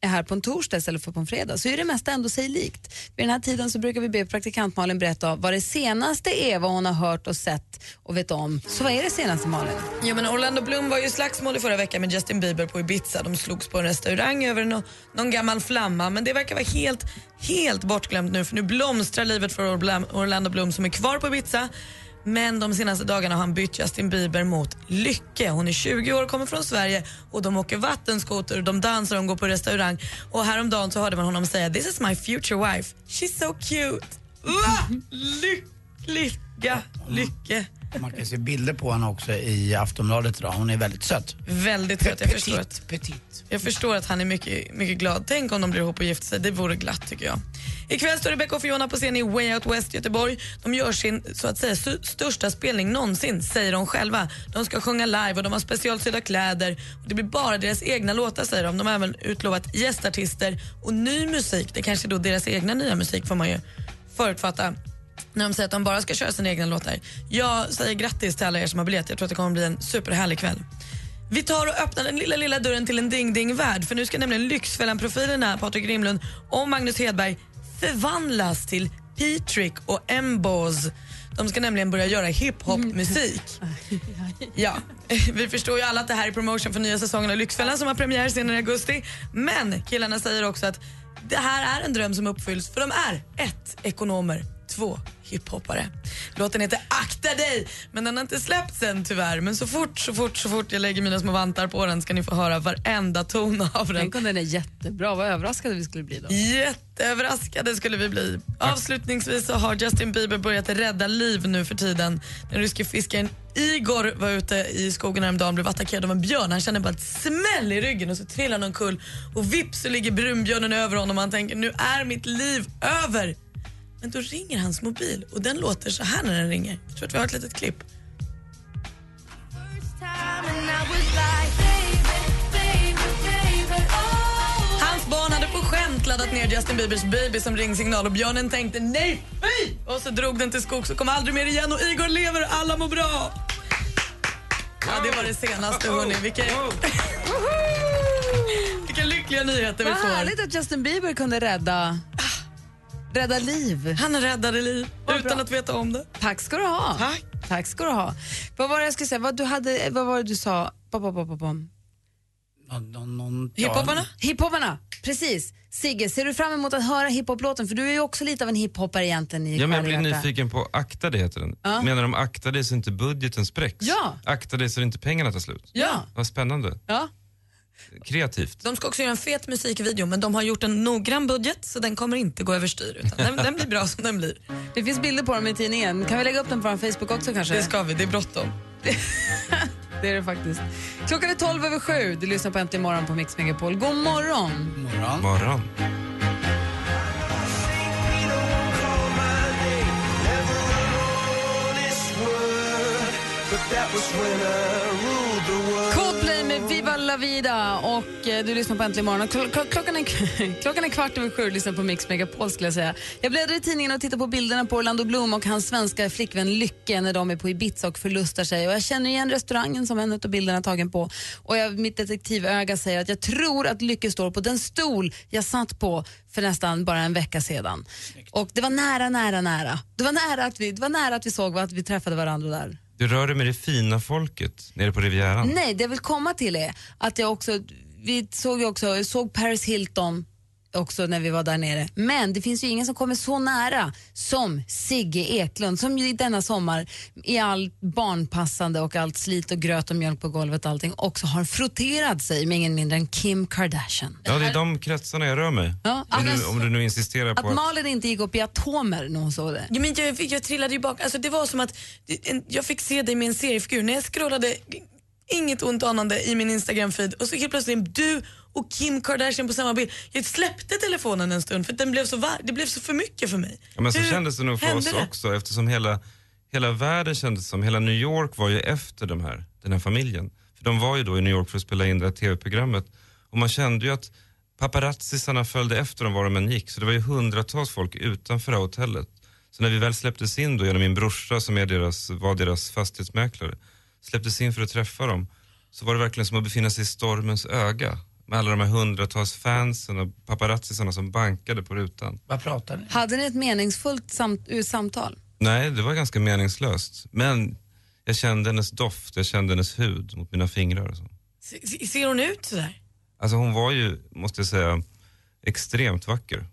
är 0.01 0.07
här 0.07 0.23
på 0.23 0.33
en 0.33 0.41
torsdag 0.41 0.77
istället 0.77 1.03
för 1.03 1.11
på 1.11 1.19
en 1.19 1.27
fredag, 1.27 1.57
så 1.57 1.69
är 1.69 1.77
det 1.77 1.83
mesta 1.83 2.11
ändå 2.11 2.29
sig 2.29 2.47
likt. 2.49 2.93
Vid 3.15 3.23
den 3.25 3.29
här 3.29 3.39
tiden 3.39 3.69
så 3.69 3.79
brukar 3.79 4.01
vi 4.01 4.09
be 4.09 4.25
praktikant 4.25 4.77
Malin 4.77 4.99
berätta 4.99 5.35
vad 5.35 5.53
det 5.53 5.61
senaste 5.61 6.29
är, 6.43 6.59
vad 6.59 6.71
hon 6.71 6.85
har 6.85 6.93
hört 6.93 7.27
och 7.27 7.35
sett 7.35 7.83
och 8.03 8.17
vet 8.17 8.31
om. 8.31 8.61
Så 8.67 8.83
vad 8.83 8.93
är 8.93 9.03
det 9.03 9.09
senaste 9.09 9.47
Malin? 9.47 9.73
Jo, 10.03 10.15
men 10.15 10.27
Orlando 10.27 10.61
Bloom 10.61 10.89
var 10.89 10.97
ju 10.97 11.05
i 11.05 11.09
slagsmål 11.09 11.57
i 11.57 11.59
förra 11.59 11.77
veckan 11.77 12.01
med 12.01 12.11
Justin 12.11 12.39
Bieber 12.39 12.65
på 12.65 12.79
Ibiza. 12.79 13.23
De 13.23 13.35
slogs 13.35 13.67
på 13.67 13.77
en 13.77 13.83
restaurang 13.83 14.45
över 14.45 14.65
no 14.65 14.83
någon 15.15 15.31
gammal 15.31 15.59
flamma 15.59 16.09
men 16.09 16.23
det 16.23 16.33
verkar 16.33 16.55
vara 16.55 16.65
helt, 16.65 17.05
helt 17.39 17.83
bortglömt 17.83 18.31
nu 18.31 18.45
för 18.45 18.55
nu 18.55 18.61
blomstrar 18.61 19.25
livet 19.25 19.53
för 19.53 19.63
Orla- 19.63 20.13
Orlando 20.13 20.49
Bloom 20.49 20.71
som 20.71 20.85
är 20.85 20.89
kvar 20.89 21.19
på 21.19 21.27
Ibiza. 21.27 21.69
Men 22.24 22.59
de 22.59 22.74
senaste 22.74 23.06
dagarna 23.06 23.35
har 23.35 23.40
han 23.40 23.53
bytt 23.53 23.80
Justin 23.80 24.09
Bieber 24.09 24.44
mot 24.44 24.78
Lycke. 24.88 25.50
Hon 25.50 25.68
är 25.68 25.72
20 25.72 26.13
år, 26.13 26.25
kommer 26.25 26.46
från 26.46 26.63
Sverige 26.63 27.03
och 27.31 27.41
de 27.41 27.57
åker 27.57 27.78
vattenskoter, 27.78 28.62
de 28.62 28.81
dansar, 28.81 29.16
de 29.16 29.28
går 29.28 29.35
på 29.35 29.47
restaurang. 29.47 29.97
Och 30.31 30.46
häromdagen 30.46 30.91
så 30.91 31.00
hörde 31.00 31.16
man 31.16 31.25
honom 31.25 31.46
säga 31.46 31.69
“This 31.69 31.88
is 31.88 32.00
my 32.00 32.16
future 32.16 32.74
wife, 32.74 32.96
she's 33.07 33.40
so 33.40 33.53
cute”. 33.53 34.07
Va? 34.44 35.00
Lyck, 35.12 35.66
lycka, 36.06 36.81
lycke. 37.07 37.66
Man 37.97 38.11
kan 38.11 38.25
se 38.25 38.38
bilder 38.38 38.73
på 38.73 38.91
henne 38.91 39.07
också 39.07 39.31
i 39.31 39.75
Aftonbladet 39.75 40.39
idag. 40.39 40.51
Hon 40.51 40.69
är 40.69 40.77
väldigt 40.77 41.03
söt. 41.03 41.35
Väldigt 41.47 42.03
söt. 42.03 42.22
Jag 42.22 42.31
förstår 42.31 42.59
att 42.59 42.81
Petit. 42.88 43.44
Jag 43.50 43.61
förstår 43.61 43.95
att 43.95 44.05
han 44.05 44.22
är 44.22 44.25
mycket, 44.25 44.73
mycket 44.73 44.97
glad. 44.97 45.23
Tänk 45.27 45.51
om 45.51 45.61
de 45.61 45.72
blir 45.72 45.81
ihop 45.81 46.00
och 46.00 46.05
gifter 46.05 46.25
sig. 46.25 46.39
Det 46.39 46.51
vore 46.51 46.75
glatt 46.75 47.07
tycker 47.07 47.25
jag. 47.25 47.39
Ikväll 47.89 48.19
står 48.19 48.29
Rebecca 48.29 48.55
och 48.55 48.61
Fiona 48.61 48.88
på 48.88 48.95
scen 48.95 49.16
i 49.16 49.23
Way 49.23 49.53
Out 49.53 49.66
West 49.66 49.94
Göteborg. 49.94 50.38
De 50.63 50.73
gör 50.73 50.91
sin 50.91 51.23
så 51.33 51.47
att 51.47 51.57
säga 51.57 51.75
största 52.01 52.51
spelning 52.51 52.91
någonsin, 52.91 53.44
säger 53.44 53.72
de 53.72 53.85
själva. 53.85 54.29
De 54.53 54.66
ska 54.66 54.81
sjunga 54.81 55.06
live 55.06 55.33
och 55.33 55.44
de 55.44 55.53
har 55.53 55.59
specialsydda 55.59 56.21
kläder. 56.21 56.71
Och 57.03 57.09
det 57.09 57.16
blir 57.16 57.25
bara 57.25 57.57
deras 57.57 57.83
egna 57.83 58.13
låtar 58.13 58.44
säger 58.44 58.63
de. 58.63 58.77
De 58.77 58.88
har 58.88 58.94
även 58.94 59.16
utlovat 59.21 59.75
gästartister 59.75 60.61
och 60.83 60.94
ny 60.94 61.27
musik. 61.27 61.73
Det 61.73 61.81
kanske 61.81 62.07
är 62.07 62.09
då 62.09 62.17
deras 62.17 62.47
egna 62.47 62.73
nya 62.73 62.95
musik 62.95 63.27
får 63.27 63.35
man 63.35 63.50
ju 63.50 63.59
förutfatta 64.16 64.73
när 65.34 65.44
de 65.44 65.53
säger 65.53 65.66
att 65.66 65.72
de 65.72 65.84
bara 65.84 66.02
ska 66.02 66.13
köra 66.13 66.31
sina 66.31 66.50
egna 66.50 66.66
låtar. 66.66 67.00
Jag 67.30 67.74
säger 67.74 67.94
grattis 67.94 68.35
till 68.35 68.47
alla 68.47 68.59
er 68.59 68.68
som 68.68 68.80
har 68.80 68.85
biljett. 68.85 69.09
Jag 69.09 69.18
tror 69.18 69.25
att 69.25 69.30
det 69.30 69.35
kommer 69.35 69.52
bli 69.52 69.63
en 69.63 69.81
superhärlig 69.81 70.40
kväll. 70.40 70.59
Vi 71.31 71.44
tar 71.44 71.68
och 71.68 71.81
öppnar 71.84 72.03
den 72.03 72.16
lilla, 72.16 72.35
lilla 72.35 72.59
dörren 72.59 72.85
till 72.85 73.00
en 73.00 73.09
ding-ding-värld 73.09 73.85
för 73.85 73.96
nu 73.96 74.06
ska 74.06 74.18
nämligen 74.18 74.47
Lyxfällan-profilerna 74.47 75.57
Patrik 75.57 75.85
Rimlund 75.85 76.19
och 76.50 76.69
Magnus 76.69 77.00
Hedberg 77.00 77.38
förvandlas 77.80 78.68
till 78.68 78.90
P-Trick 79.18 79.74
och 79.86 80.00
M-Boz. 80.07 80.92
De 81.38 81.50
ska 81.50 81.60
nämligen 81.60 81.92
börja 81.92 82.06
göra 82.06 82.25
hiphop-musik. 82.25 83.42
Ja, 84.56 84.77
vi 85.33 85.48
förstår 85.48 85.77
ju 85.77 85.83
alla 85.83 86.01
att 86.01 86.07
det 86.07 86.13
här 86.13 86.27
är 86.27 86.31
promotion 86.31 86.74
för 86.74 86.80
nya 86.80 87.00
säsongen 87.00 87.31
av 87.31 87.38
Lyxfällan 87.38 87.77
som 87.77 87.88
har 87.88 87.95
premiär 87.95 88.30
senare 88.30 88.56
i 88.56 88.60
augusti. 88.60 89.04
Men 89.33 89.81
killarna 89.89 90.19
säger 90.19 90.44
också 90.44 90.65
att 90.65 90.80
det 91.30 91.38
här 91.38 91.80
är 91.80 91.86
en 91.86 91.94
dröm 91.94 92.13
som 92.13 92.27
uppfylls 92.27 92.69
för 92.69 92.81
de 92.81 92.92
är 92.92 93.45
ett 93.45 93.77
ekonomer, 93.83 94.44
två 94.69 95.00
hiphoppare. 95.24 95.88
Låten 96.36 96.62
heter 96.62 96.80
Akta 96.88 97.36
dig, 97.36 97.68
men 97.92 98.04
den 98.04 98.18
har 98.18 98.21
inte 98.21 98.39
släppts 98.39 98.83
än 98.83 99.06
tyvärr. 99.06 99.42
Men 99.42 99.56
så 99.56 99.68
fort, 99.68 100.00
så 100.00 100.13
fort, 100.13 100.38
så 100.38 100.50
fort 100.50 100.71
jag 100.71 100.81
lägger 100.81 101.01
mina 101.01 101.19
små 101.19 101.31
vantar 101.31 101.68
på 101.68 101.86
den 101.86 102.01
ska 102.01 102.13
ni 102.13 102.24
få 102.24 102.36
höra 102.36 102.60
varenda 102.60 103.24
ton 103.24 103.62
av 103.74 103.88
den. 103.88 103.95
Tänk 103.95 104.16
om 104.16 104.24
den 104.24 104.38
är 104.38 104.42
jättebra, 104.42 105.16
vad 105.16 105.27
överraskade 105.27 105.75
vi 105.75 105.83
skulle 105.83 106.04
bli 106.04 106.19
då. 106.19 106.33
Jätteöverraskade 106.33 107.75
skulle 107.75 107.98
vi 107.98 108.10
bli. 108.10 108.39
Avslutningsvis 108.60 109.45
så 109.45 109.54
har 109.54 109.75
Justin 109.75 110.12
Bieber 110.12 110.38
börjat 110.38 110.69
rädda 110.69 111.07
liv 111.07 111.48
nu 111.48 111.65
för 111.65 111.75
tiden. 111.75 112.22
Den 112.51 112.60
ryske 112.60 112.86
fiskaren 112.86 113.30
Igor 113.56 114.13
var 114.15 114.30
ute 114.30 114.56
i 114.56 114.92
skogen 114.92 115.24
häromdagen 115.24 115.48
och 115.48 115.54
blev 115.54 115.68
attackerad 115.68 116.06
av 116.06 116.12
en 116.12 116.22
björn. 116.22 116.51
Han 116.51 116.62
kände 116.62 116.80
bara 116.80 116.89
ett 116.89 117.01
smäll 117.01 117.72
i 117.72 117.81
ryggen 117.81 118.10
och 118.10 118.18
så 118.18 118.25
trillade 118.25 118.54
han 118.54 118.63
omkull 118.63 119.01
och 119.36 119.54
vips 119.54 119.81
så 119.81 119.89
ligger 119.89 120.12
brunbjörnen 120.12 120.74
över 120.74 120.98
honom 120.98 121.18
och 121.18 121.22
han 121.22 121.31
tänker 121.31 121.56
nu 121.56 121.69
är 121.69 122.06
mitt 122.06 122.25
liv 122.25 122.65
över. 123.06 123.36
Men 124.01 124.12
då 124.12 124.19
ringer 124.19 124.60
hans 124.60 124.81
mobil 124.81 125.25
och 125.31 125.42
den 125.42 125.57
låter 125.57 125.90
så 125.90 126.04
här 126.04 126.24
när 126.24 126.40
den 126.42 126.50
ringer. 126.50 126.80
Jag 126.88 126.98
tror 126.98 127.07
att 127.07 127.13
vi 127.13 127.18
har 127.18 127.25
ett 127.25 127.34
litet 127.34 127.54
klipp. 127.54 127.84
Hans 134.81 135.06
barn 135.07 135.31
hade 135.31 135.48
på 135.48 135.57
skämt 135.57 136.06
laddat 136.07 136.31
ner 136.34 136.48
Justin 136.48 136.78
Biebers 136.78 137.04
baby 137.04 137.40
som 137.40 137.57
ringsignal 137.57 138.06
och 138.06 138.12
björnen 138.12 138.50
tänkte 138.50 138.80
nej, 138.80 139.24
fy! 139.42 139.74
Och 139.86 140.01
så 140.01 140.10
drog 140.10 140.40
den 140.40 140.51
till 140.51 140.62
skogs 140.62 140.90
och 140.90 140.98
kom 140.98 141.10
aldrig 141.10 141.36
mer 141.36 141.46
igen 141.46 141.72
och 141.72 141.81
Igor 141.81 142.07
lever 142.07 142.42
och 142.42 142.48
alla 142.54 142.78
mår 142.78 142.88
bra. 142.88 143.31
Ja, 144.88 144.94
det 145.04 145.16
var 145.18 145.24
det 145.24 145.34
senaste 145.34 145.90
hörni. 145.90 146.16
Vilka, 146.22 146.44
vilka 148.88 149.06
lyckliga 149.06 149.44
nyheter 149.44 149.84
vi 149.86 149.90
Vad 149.92 150.00
får. 150.00 150.07
härligt 150.07 150.44
att 150.44 150.54
Justin 150.54 150.84
Bieber 150.84 151.13
kunde 151.13 151.40
rädda, 151.40 152.00
rädda 153.13 153.39
liv. 153.39 153.95
Han 154.00 154.21
räddade 154.21 154.61
liv 154.61 154.88
utan 155.19 155.39
att 155.39 155.51
veta 155.51 155.75
om 155.75 155.94
det. 155.94 156.06
Tack 156.19 156.41
ska 156.41 156.57
du 156.57 156.63
ha. 156.65 156.95
Tack. 156.97 157.23
Tack 157.47 157.67
ska 157.67 157.83
du 157.83 157.91
ha. 157.91 158.13
Vad 158.57 158.69
var 158.69 158.79
det 158.79 158.85
jag 158.85 158.94
skulle 158.94 159.07
säga? 159.07 159.19
Vad, 159.19 159.38
du 159.38 159.44
hade, 159.44 159.89
vad 159.91 160.06
var 160.06 160.17
det 160.17 160.23
du 160.23 160.35
sa? 160.35 160.71
Ja, 160.91 162.79
Hiphoparna? 163.56 164.06
Hiphoparna, 164.19 164.77
precis. 165.03 165.53
Sigge, 165.71 166.09
ser 166.09 166.25
du 166.25 166.33
fram 166.33 166.53
emot 166.53 166.73
att 166.73 166.88
höra 166.88 167.07
hiphop-låten? 167.07 167.67
För 167.67 167.75
du 167.75 167.88
är 167.89 167.94
ju 167.94 168.00
också 168.00 168.23
lite 168.23 168.44
av 168.44 168.50
en 168.50 168.56
hiphoppare 168.56 169.06
egentligen 169.06 169.47
i 169.47 169.57
Ja, 169.57 169.67
men 169.67 169.75
jag 169.75 169.85
blir 169.85 170.12
nyfiken 170.12 170.50
på 170.50 170.67
akta 170.73 171.09
det 171.09 171.17
heter 171.17 171.39
den. 171.39 171.55
Ja. 171.63 171.81
Menar 171.81 172.01
de 172.01 172.13
akta 172.13 172.51
dig 172.51 172.63
så 172.63 172.75
inte 172.75 172.91
budgeten 172.91 173.45
spräcks? 173.45 173.85
Ja. 173.85 174.13
Akta 174.25 174.57
dig 174.57 174.69
så 174.69 174.81
inte 174.81 175.00
pengarna 175.00 175.31
tar 175.31 175.39
slut? 175.39 175.71
Ja. 175.73 176.03
Vad 176.15 176.27
spännande. 176.27 176.79
ja. 176.88 177.07
Kreativt. 178.05 178.63
De 178.63 178.75
ska 178.75 178.87
också 178.87 179.01
göra 179.01 179.11
en 179.11 179.17
fet 179.17 179.47
musikvideo 179.47 180.05
men 180.05 180.19
de 180.19 180.35
har 180.35 180.41
gjort 180.41 180.63
en 180.63 180.83
noggrann 180.83 181.27
budget 181.27 181.65
så 181.65 181.79
den 181.79 181.95
kommer 181.95 182.17
inte 182.17 182.43
gå 182.43 182.53
överstyr 182.53 183.01
utan 183.03 183.17
den, 183.17 183.35
den 183.35 183.55
blir 183.55 183.67
bra 183.67 183.87
som 183.87 184.03
den 184.03 184.17
blir. 184.17 184.37
Det 184.73 184.83
finns 184.83 185.01
bilder 185.01 185.23
på 185.23 185.33
dem 185.33 185.47
i 185.47 185.53
tidningen. 185.53 186.05
Kan 186.05 186.17
vi 186.17 186.23
lägga 186.23 186.39
upp 186.39 186.49
den 186.49 186.61
på 186.61 186.69
vår 186.69 186.77
Facebook 186.77 187.11
också 187.11 187.33
kanske? 187.33 187.53
Det 187.53 187.63
ska 187.63 187.83
vi, 187.83 187.93
det 187.93 188.03
är 188.03 188.07
bråttom. 188.07 188.47
Det 190.01 190.09
är 190.09 190.15
det 190.15 190.23
faktiskt. 190.23 190.61
Klockan 191.07 191.29
är 191.29 191.35
12 191.35 191.65
över 191.65 191.79
sju. 191.79 192.17
Du 192.21 192.27
lyssnar 192.27 192.51
på 192.51 192.59
Äntligen 192.59 192.81
morgon 192.81 193.05
på 193.05 193.15
Mix 193.15 193.37
Megapol. 193.37 193.75
God 193.75 193.95
morgon! 193.95 194.51
morgon. 194.83 195.21
Morgon. 195.21 195.61
Coldplay 203.49 204.37
med 204.37 204.49
Viva 205.01 205.28
la 207.09 207.17
vida 207.17 207.79
och 207.79 208.27
eh, 208.27 208.45
du 208.45 208.56
lyssnar 208.56 208.75
på 208.75 208.83
Äntligen 208.83 209.06
morgon. 209.06 209.27
Kl- 209.27 209.51
kl- 209.51 209.69
klockan, 209.69 209.95
är, 209.95 210.61
klockan 210.61 210.83
är 210.83 210.89
kvart 210.89 211.17
över 211.17 211.29
sju 211.29 211.44
och 211.44 211.51
lyssnar 211.51 211.73
på 211.73 211.83
Mix 211.83 212.09
Megapol 212.09 212.51
skulle 212.51 212.67
jag 212.67 212.73
säga. 212.73 212.95
Jag 213.21 213.31
bläddrar 213.31 213.56
i 213.56 213.59
tidningen 213.59 213.91
och 213.91 214.01
tittar 214.01 214.17
på 214.17 214.27
bilderna 214.27 214.65
på 214.65 214.75
Orlando 214.75 215.06
Bloom 215.06 215.33
och 215.33 215.45
hans 215.45 215.67
svenska 215.67 216.09
flickvän 216.09 216.59
Lycke 216.59 217.01
när 217.01 217.13
de 217.13 217.31
är 217.31 217.35
på 217.35 217.50
Ibiza 217.50 217.88
och 217.88 217.97
förlustar 217.97 218.44
sig. 218.44 218.67
Och 218.67 218.73
jag 218.73 218.83
känner 218.83 219.09
igen 219.09 219.29
restaurangen 219.29 219.88
som 219.88 220.00
en 220.00 220.13
av 220.13 220.19
bilderna 220.19 220.57
är 220.57 220.61
tagen 220.61 220.91
på. 220.91 221.09
Och 221.44 221.57
jag, 221.57 221.79
mitt 221.79 221.97
detektivöga 221.97 222.77
säger 222.77 223.01
att 223.01 223.09
jag 223.09 223.21
tror 223.21 223.67
att 223.67 223.81
Lycke 223.81 224.12
står 224.12 224.31
på 224.31 224.39
den 224.39 224.59
stol 224.59 225.13
jag 225.29 225.44
satt 225.44 225.79
på 225.79 226.03
för 226.31 226.41
nästan 226.41 226.85
bara 226.85 227.00
en 227.00 227.13
vecka 227.13 227.41
sedan. 227.41 227.85
Och 228.31 228.50
det 228.53 228.62
var 228.62 228.69
nära, 228.69 229.09
nära, 229.09 229.41
nära. 229.41 229.79
Det 229.95 230.03
var 230.03 230.12
nära 230.12 230.45
att 230.45 230.59
vi, 230.59 230.71
det 230.71 230.81
var 230.81 230.89
nära 230.89 231.15
att 231.15 231.25
vi 231.25 231.31
såg 231.31 231.59
att 231.59 231.71
vi 231.71 231.83
träffade 231.83 232.15
varandra 232.15 232.50
där. 232.50 232.77
Du 233.00 233.07
rör 233.07 233.28
dig 233.28 233.36
med 233.36 233.46
det 233.46 233.54
fina 233.54 234.00
folket 234.00 234.72
nere 234.74 234.92
på 234.92 235.00
Rivieran. 235.00 235.51
Nej, 235.56 235.74
det 235.74 235.84
jag 235.84 235.90
vill 235.90 236.00
komma 236.00 236.34
till 236.34 236.56
är 236.56 236.75
att 236.98 237.19
jag 237.19 237.31
också, 237.31 237.60
vi 237.98 238.28
såg 238.31 238.60
ju 238.60 238.66
också, 238.66 238.88
jag 238.88 239.06
såg 239.06 239.34
Paris 239.34 239.66
Hilton 239.66 240.25
också 240.75 241.06
när 241.06 241.19
vi 241.19 241.30
var 241.30 241.44
där 241.44 241.57
nere. 241.57 241.88
Men 241.95 242.33
det 242.33 242.42
finns 242.42 242.63
ju 242.63 242.68
ingen 242.68 242.86
som 242.86 242.95
kommer 242.95 243.16
så 243.16 243.39
nära 243.39 243.94
som 244.13 244.62
Sigge 244.68 245.19
Eklund 245.19 245.80
som 245.80 245.98
ju 245.98 246.13
denna 246.13 246.42
sommar 246.42 246.89
i 247.24 247.38
allt 247.38 247.81
barnpassande 247.81 248.81
och 248.81 248.95
allt 248.95 249.18
slit 249.18 249.51
och 249.51 249.57
gröt 249.60 249.89
och 249.89 249.95
mjölk 249.95 250.21
på 250.21 250.30
golvet 250.30 250.66
och 250.66 250.71
allting 250.71 250.94
också 250.98 251.27
har 251.27 251.44
frotterat 251.44 252.21
sig 252.21 252.45
med 252.45 252.57
ingen 252.57 252.75
mindre 252.75 252.98
än 252.98 253.07
Kim 253.07 253.48
Kardashian. 253.48 254.18
Ja, 254.24 254.39
det 254.39 254.45
är 254.45 254.54
de 254.54 254.80
kretsarna 254.80 255.25
jag 255.25 255.38
rör 255.38 255.51
mig. 255.51 255.74
Ja, 255.83 256.06
om, 256.10 256.25
du, 256.25 256.45
om 256.45 256.60
du 256.60 256.69
nu 256.69 256.83
insisterar 256.83 257.33
på 257.33 257.39
Att 257.39 257.48
att... 257.48 257.56
Malin 257.56 257.88
inte 257.88 258.07
gick 258.07 258.19
upp 258.19 258.36
i 258.36 258.42
atomer 258.42 259.10
när 259.10 259.19
hon 259.19 259.31
såg 259.31 259.54
det. 259.54 259.68
Ja, 259.69 259.80
men 259.80 259.94
jag, 259.94 260.22
jag 260.22 260.44
trillade 260.44 260.74
ju 260.74 260.80
bak. 260.80 261.01
Alltså, 261.01 261.18
det 261.18 261.30
var 261.30 261.45
som 261.45 261.60
att 261.60 261.77
jag 262.48 262.65
fick 262.65 262.81
se 262.81 263.01
dig 263.01 263.15
med 263.15 263.27
en 263.27 263.33
seriefigur. 263.33 263.83
När 263.83 263.94
jag 263.94 264.04
scrollade, 264.04 264.56
inget 265.29 265.63
ont 265.63 265.83
anande 265.83 266.23
i 266.29 266.35
min 266.35 266.49
Instagram-feed 266.59 267.13
och 267.13 267.27
så 267.27 267.35
helt 267.35 267.51
plötsligt 267.51 267.95
du 267.95 268.21
och 268.53 268.71
Kim 268.71 269.01
Kardashian 269.01 269.47
på 269.47 269.53
samma 269.53 269.73
bild. 269.73 269.91
Jag 270.11 270.25
släppte 270.25 270.75
telefonen 270.75 271.31
en 271.31 271.41
stund 271.41 271.65
för 271.65 271.73
den 271.73 271.91
blev 271.91 272.05
så 272.05 272.17
var- 272.17 272.39
det 272.43 272.53
blev 272.53 272.65
så 272.65 272.79
för 272.81 272.93
mycket 272.93 273.29
för 273.29 273.37
mig. 273.37 273.59
Ja, 273.75 273.81
men 273.81 273.93
så 273.93 273.99
Hur 273.99 274.09
kändes 274.09 274.37
det 274.37 274.43
nog 274.43 274.59
för 274.59 274.65
hände 274.67 274.79
oss 274.89 274.95
det? 274.95 275.03
också 275.03 275.35
eftersom 275.35 275.67
hela, 275.67 275.99
hela 276.51 276.71
världen 276.71 277.15
kändes 277.15 277.47
som, 277.47 277.63
hela 277.63 277.79
New 277.79 277.93
York 277.93 278.37
var 278.37 278.49
ju 278.49 278.59
efter 278.59 279.05
de 279.05 279.21
här, 279.21 279.43
den 279.63 279.71
här 279.71 279.79
familjen. 279.79 280.29
För 280.57 280.65
de 280.65 280.79
var 280.79 280.97
ju 280.97 281.03
då 281.03 281.17
i 281.17 281.21
New 281.21 281.31
York 281.33 281.49
för 281.49 281.57
att 281.57 281.61
spela 281.63 281.85
in 281.87 281.99
det 281.99 282.05
här 282.05 282.11
tv-programmet. 282.13 282.85
Och 283.29 283.37
man 283.37 283.49
kände 283.49 283.85
ju 283.85 283.91
att 283.91 284.11
paparazzisarna 284.59 285.45
följde 285.45 285.77
efter 285.77 286.03
dem 286.03 286.13
var 286.13 286.23
de 286.23 286.37
än 286.37 286.51
gick. 286.51 286.69
Så 286.69 286.79
det 286.79 286.85
var 286.85 286.93
ju 286.93 286.99
hundratals 287.01 287.69
folk 287.69 287.95
utanför 287.95 288.51
det 288.51 288.57
här 288.57 288.61
hotellet. 288.63 289.07
Så 289.51 289.63
när 289.63 289.69
vi 289.69 289.77
väl 289.77 289.93
släpptes 289.93 290.39
in 290.39 290.57
då 290.57 290.65
genom 290.65 290.81
min 290.81 290.93
brorsa 290.93 291.39
som 291.41 291.57
är 291.57 291.65
deras, 291.65 292.09
var 292.09 292.35
deras 292.35 292.71
fastighetsmäklare, 292.71 293.57
släpptes 294.01 294.42
in 294.42 294.54
för 294.54 294.62
att 294.62 294.69
träffa 294.69 295.06
dem, 295.07 295.28
så 295.72 295.86
var 295.86 295.94
det 295.94 296.00
verkligen 296.00 296.25
som 296.25 296.38
att 296.38 296.44
befinna 296.44 296.69
sig 296.69 296.81
i 296.81 296.86
stormens 296.86 297.46
öga. 297.46 298.00
Med 298.25 298.40
alla 298.40 298.50
de 298.51 298.60
här 298.60 298.68
hundratals 298.68 299.34
fansen 299.34 300.00
och 300.00 300.25
paparazzisarna 300.25 300.92
som 300.92 301.12
bankade 301.12 301.63
på 301.63 301.75
rutan. 301.75 302.19
Vad 302.28 302.44
pratar 302.44 302.78
ni? 302.78 302.86
Hade 302.90 303.18
ni 303.18 303.25
ett 303.25 303.36
meningsfullt 303.36 304.12
samt, 304.12 304.50
uh, 304.51 304.63
samtal? 304.63 305.18
Nej, 305.40 305.72
det 305.72 305.81
var 305.81 305.94
ganska 305.94 306.19
meningslöst. 306.19 307.06
Men 307.12 307.57
jag 308.06 308.16
kände 308.16 308.50
hennes 308.50 308.72
doft, 308.72 309.16
jag 309.16 309.25
kände 309.25 309.54
hennes 309.54 309.80
hud 309.80 310.18
mot 310.18 310.31
mina 310.31 310.48
fingrar. 310.48 310.88
Och 310.88 310.98
så. 310.98 311.04
Se- 311.42 311.68
se- 311.68 311.88
Ser 311.88 312.07
hon 312.07 312.19
ut 312.19 312.46
sådär? 312.46 312.81
Alltså 313.19 313.36
hon 313.38 313.54
var 313.54 313.72
ju, 313.72 313.98
måste 314.12 314.42
jag 314.42 314.48
säga, 314.48 314.84
extremt 315.46 316.07
vacker. 316.07 316.48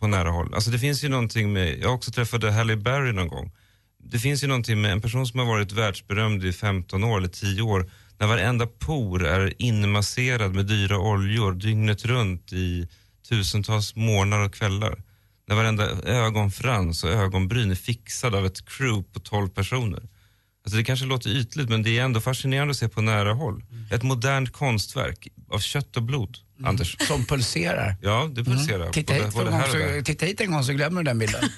På 0.00 0.06
nära 0.06 0.30
håll. 0.30 0.54
Alltså 0.54 0.70
det 0.70 0.78
finns 0.78 1.04
ju 1.04 1.08
någonting 1.08 1.52
med, 1.52 1.78
jag 1.78 1.94
också 1.94 2.10
träffade 2.10 2.50
Halle 2.52 2.76
Berry 2.76 3.12
någon 3.12 3.28
gång. 3.28 3.52
Det 4.06 4.18
finns 4.18 4.44
ju 4.44 4.46
någonting 4.46 4.80
med 4.80 4.92
en 4.92 5.00
person 5.00 5.26
som 5.26 5.40
har 5.40 5.46
varit 5.46 5.72
världsberömd 5.72 6.44
i 6.44 6.52
15 6.52 7.04
år 7.04 7.18
eller 7.18 7.28
10 7.28 7.62
år. 7.62 7.90
När 8.18 8.26
varenda 8.26 8.66
por 8.66 9.26
är 9.26 9.62
inmasserad 9.62 10.54
med 10.54 10.66
dyra 10.66 10.98
oljor 10.98 11.52
dygnet 11.52 12.04
runt 12.04 12.52
i 12.52 12.88
tusentals 13.28 13.96
morgnar 13.96 14.38
och 14.38 14.54
kvällar. 14.54 15.02
När 15.48 15.56
varenda 15.56 15.84
ögonfrans 16.04 17.04
och 17.04 17.10
ögonbryn 17.10 17.70
är 17.70 17.74
fixad 17.74 18.34
av 18.34 18.46
ett 18.46 18.68
crew 18.68 19.12
på 19.12 19.20
12 19.20 19.48
personer. 19.48 20.02
Alltså 20.64 20.76
det 20.76 20.84
kanske 20.84 21.06
låter 21.06 21.30
ytligt 21.30 21.68
men 21.68 21.82
det 21.82 21.98
är 21.98 22.04
ändå 22.04 22.20
fascinerande 22.20 22.70
att 22.70 22.76
se 22.76 22.88
på 22.88 23.00
nära 23.00 23.32
håll. 23.32 23.64
Ett 23.90 24.02
modernt 24.02 24.52
konstverk 24.52 25.28
av 25.50 25.58
kött 25.58 25.96
och 25.96 26.02
blod, 26.02 26.38
Anders. 26.64 26.96
Som 27.00 27.24
pulserar. 27.24 27.96
Ja, 28.02 28.30
det 28.32 28.44
pulserar. 28.44 28.92
Titta 28.92 29.12
både, 29.12 29.24
hit, 29.24 29.34
både 29.34 29.50
där. 29.50 29.98
så, 29.98 30.04
titta 30.04 30.26
hit 30.26 30.40
en 30.40 30.50
gång 30.50 30.64
så 30.64 30.72
glömmer 30.72 31.02
du 31.02 31.04
den 31.04 31.18
bilden. 31.18 31.42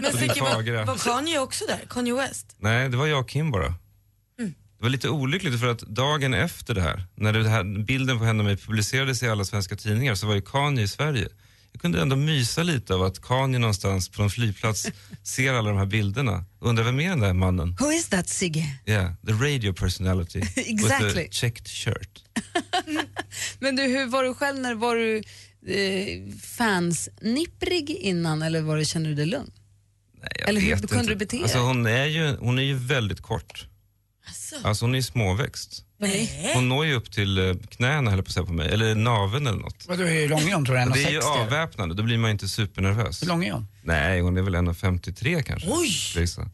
Men 0.00 0.12
Sigge, 0.12 0.40
var, 0.40 0.84
var 0.84 0.96
Kanye 0.96 1.38
också 1.38 1.64
där? 1.68 1.80
Kanye 1.90 2.14
West? 2.14 2.56
Nej, 2.58 2.88
det 2.88 2.96
var 2.96 3.06
jag 3.06 3.20
och 3.20 3.28
Kim 3.28 3.50
bara. 3.50 3.74
Det 4.78 4.82
var 4.82 4.90
lite 4.90 5.08
olyckligt 5.08 5.60
för 5.60 5.66
att 5.66 5.78
dagen 5.78 6.34
efter 6.34 6.74
det 6.74 6.80
här, 6.80 7.04
när 7.14 7.32
det 7.32 7.48
här, 7.48 7.84
bilden 7.84 8.18
på 8.18 8.24
henne 8.24 8.38
och 8.38 8.44
mig 8.44 8.56
publicerades 8.56 9.22
i 9.22 9.28
alla 9.28 9.44
svenska 9.44 9.76
tidningar 9.76 10.14
så 10.14 10.26
var 10.26 10.34
ju 10.34 10.42
Kanye 10.42 10.84
i 10.84 10.88
Sverige. 10.88 11.28
Jag 11.76 11.80
kunde 11.80 12.02
ändå 12.02 12.16
mysa 12.16 12.62
lite 12.62 12.94
av 12.94 13.02
att 13.02 13.20
Kanye 13.22 13.58
någonstans 13.58 14.08
på 14.08 14.22
en 14.22 14.30
flygplats 14.30 14.86
ser 15.22 15.52
alla 15.52 15.68
de 15.68 15.78
här 15.78 15.86
bilderna. 15.86 16.44
Undrar 16.60 16.84
vem 16.84 17.00
är 17.00 17.08
den 17.08 17.20
där 17.20 17.32
mannen? 17.32 17.76
Who 17.80 17.92
is 17.92 18.08
that 18.08 18.28
Sigge? 18.28 18.64
Yeah, 18.86 19.12
the 19.26 19.32
radio 19.32 19.72
personality 19.72 20.38
Exactly. 20.56 21.08
with 21.08 21.18
a 21.18 21.28
checked 21.30 21.68
shirt. 21.68 22.24
Men 23.58 23.76
du, 23.76 23.82
hur 23.82 24.06
var 24.06 24.24
du 24.24 24.34
själv 24.34 24.58
när 24.58 24.74
var 24.74 24.96
du 24.96 25.16
eh, 25.74 26.32
fansnipprig 26.42 27.90
innan 27.90 28.42
eller 28.42 28.60
var 28.60 28.76
du, 28.76 28.84
kände 28.84 29.08
du 29.08 29.14
dig 29.14 29.26
lugn? 29.26 29.50
Nej, 30.20 30.28
jag 30.38 30.48
Eller 30.48 30.60
hur 30.60 30.70
vet 30.70 30.88
kunde 30.88 31.00
inte. 31.00 31.12
du 31.12 31.16
bete 31.16 31.36
dig? 31.36 31.42
alltså, 31.42 31.58
hon, 31.58 31.86
är 31.86 32.04
ju, 32.06 32.36
hon 32.36 32.58
är 32.58 32.62
ju 32.62 32.74
väldigt 32.74 33.20
kort. 33.20 33.66
Alltså, 34.26 34.56
Alltså 34.64 34.84
hon 34.84 34.94
är 34.94 35.02
småväxt. 35.02 35.82
nej. 35.98 36.52
Hon 36.54 36.68
når 36.68 36.86
ju 36.86 36.94
upp 36.94 37.12
till 37.12 37.38
eh, 37.48 37.54
knäna 37.70 38.10
höll 38.10 38.18
jag 38.18 38.24
på 38.26 38.28
att 38.28 38.34
säga 38.34 38.46
på 38.46 38.52
mig, 38.52 38.68
eller 38.68 38.94
naveln 38.94 39.46
eller 39.46 39.58
något. 39.58 39.84
Vadå, 39.88 40.04
hur 40.04 40.28
lång 40.28 40.40
är 40.48 40.54
hon 40.54 40.64
tror 40.64 40.76
du? 40.76 40.82
Och 40.82 40.90
det 40.92 41.04
är 41.04 41.10
ju 41.10 41.20
1,60? 41.20 41.42
avväpnande, 41.42 41.94
då 41.94 42.02
blir 42.02 42.18
man 42.18 42.30
inte 42.30 42.48
supernervös. 42.48 43.22
Hur 43.22 43.26
lång 43.28 43.44
är 43.44 43.52
hon? 43.52 43.66
Nej, 43.82 44.20
hon 44.20 44.36
är 44.36 44.42
väl 44.42 44.56
1,53 44.56 45.42
kanske. 45.42 45.68
Oj! 45.70 45.90
Lisa. 46.16 46.50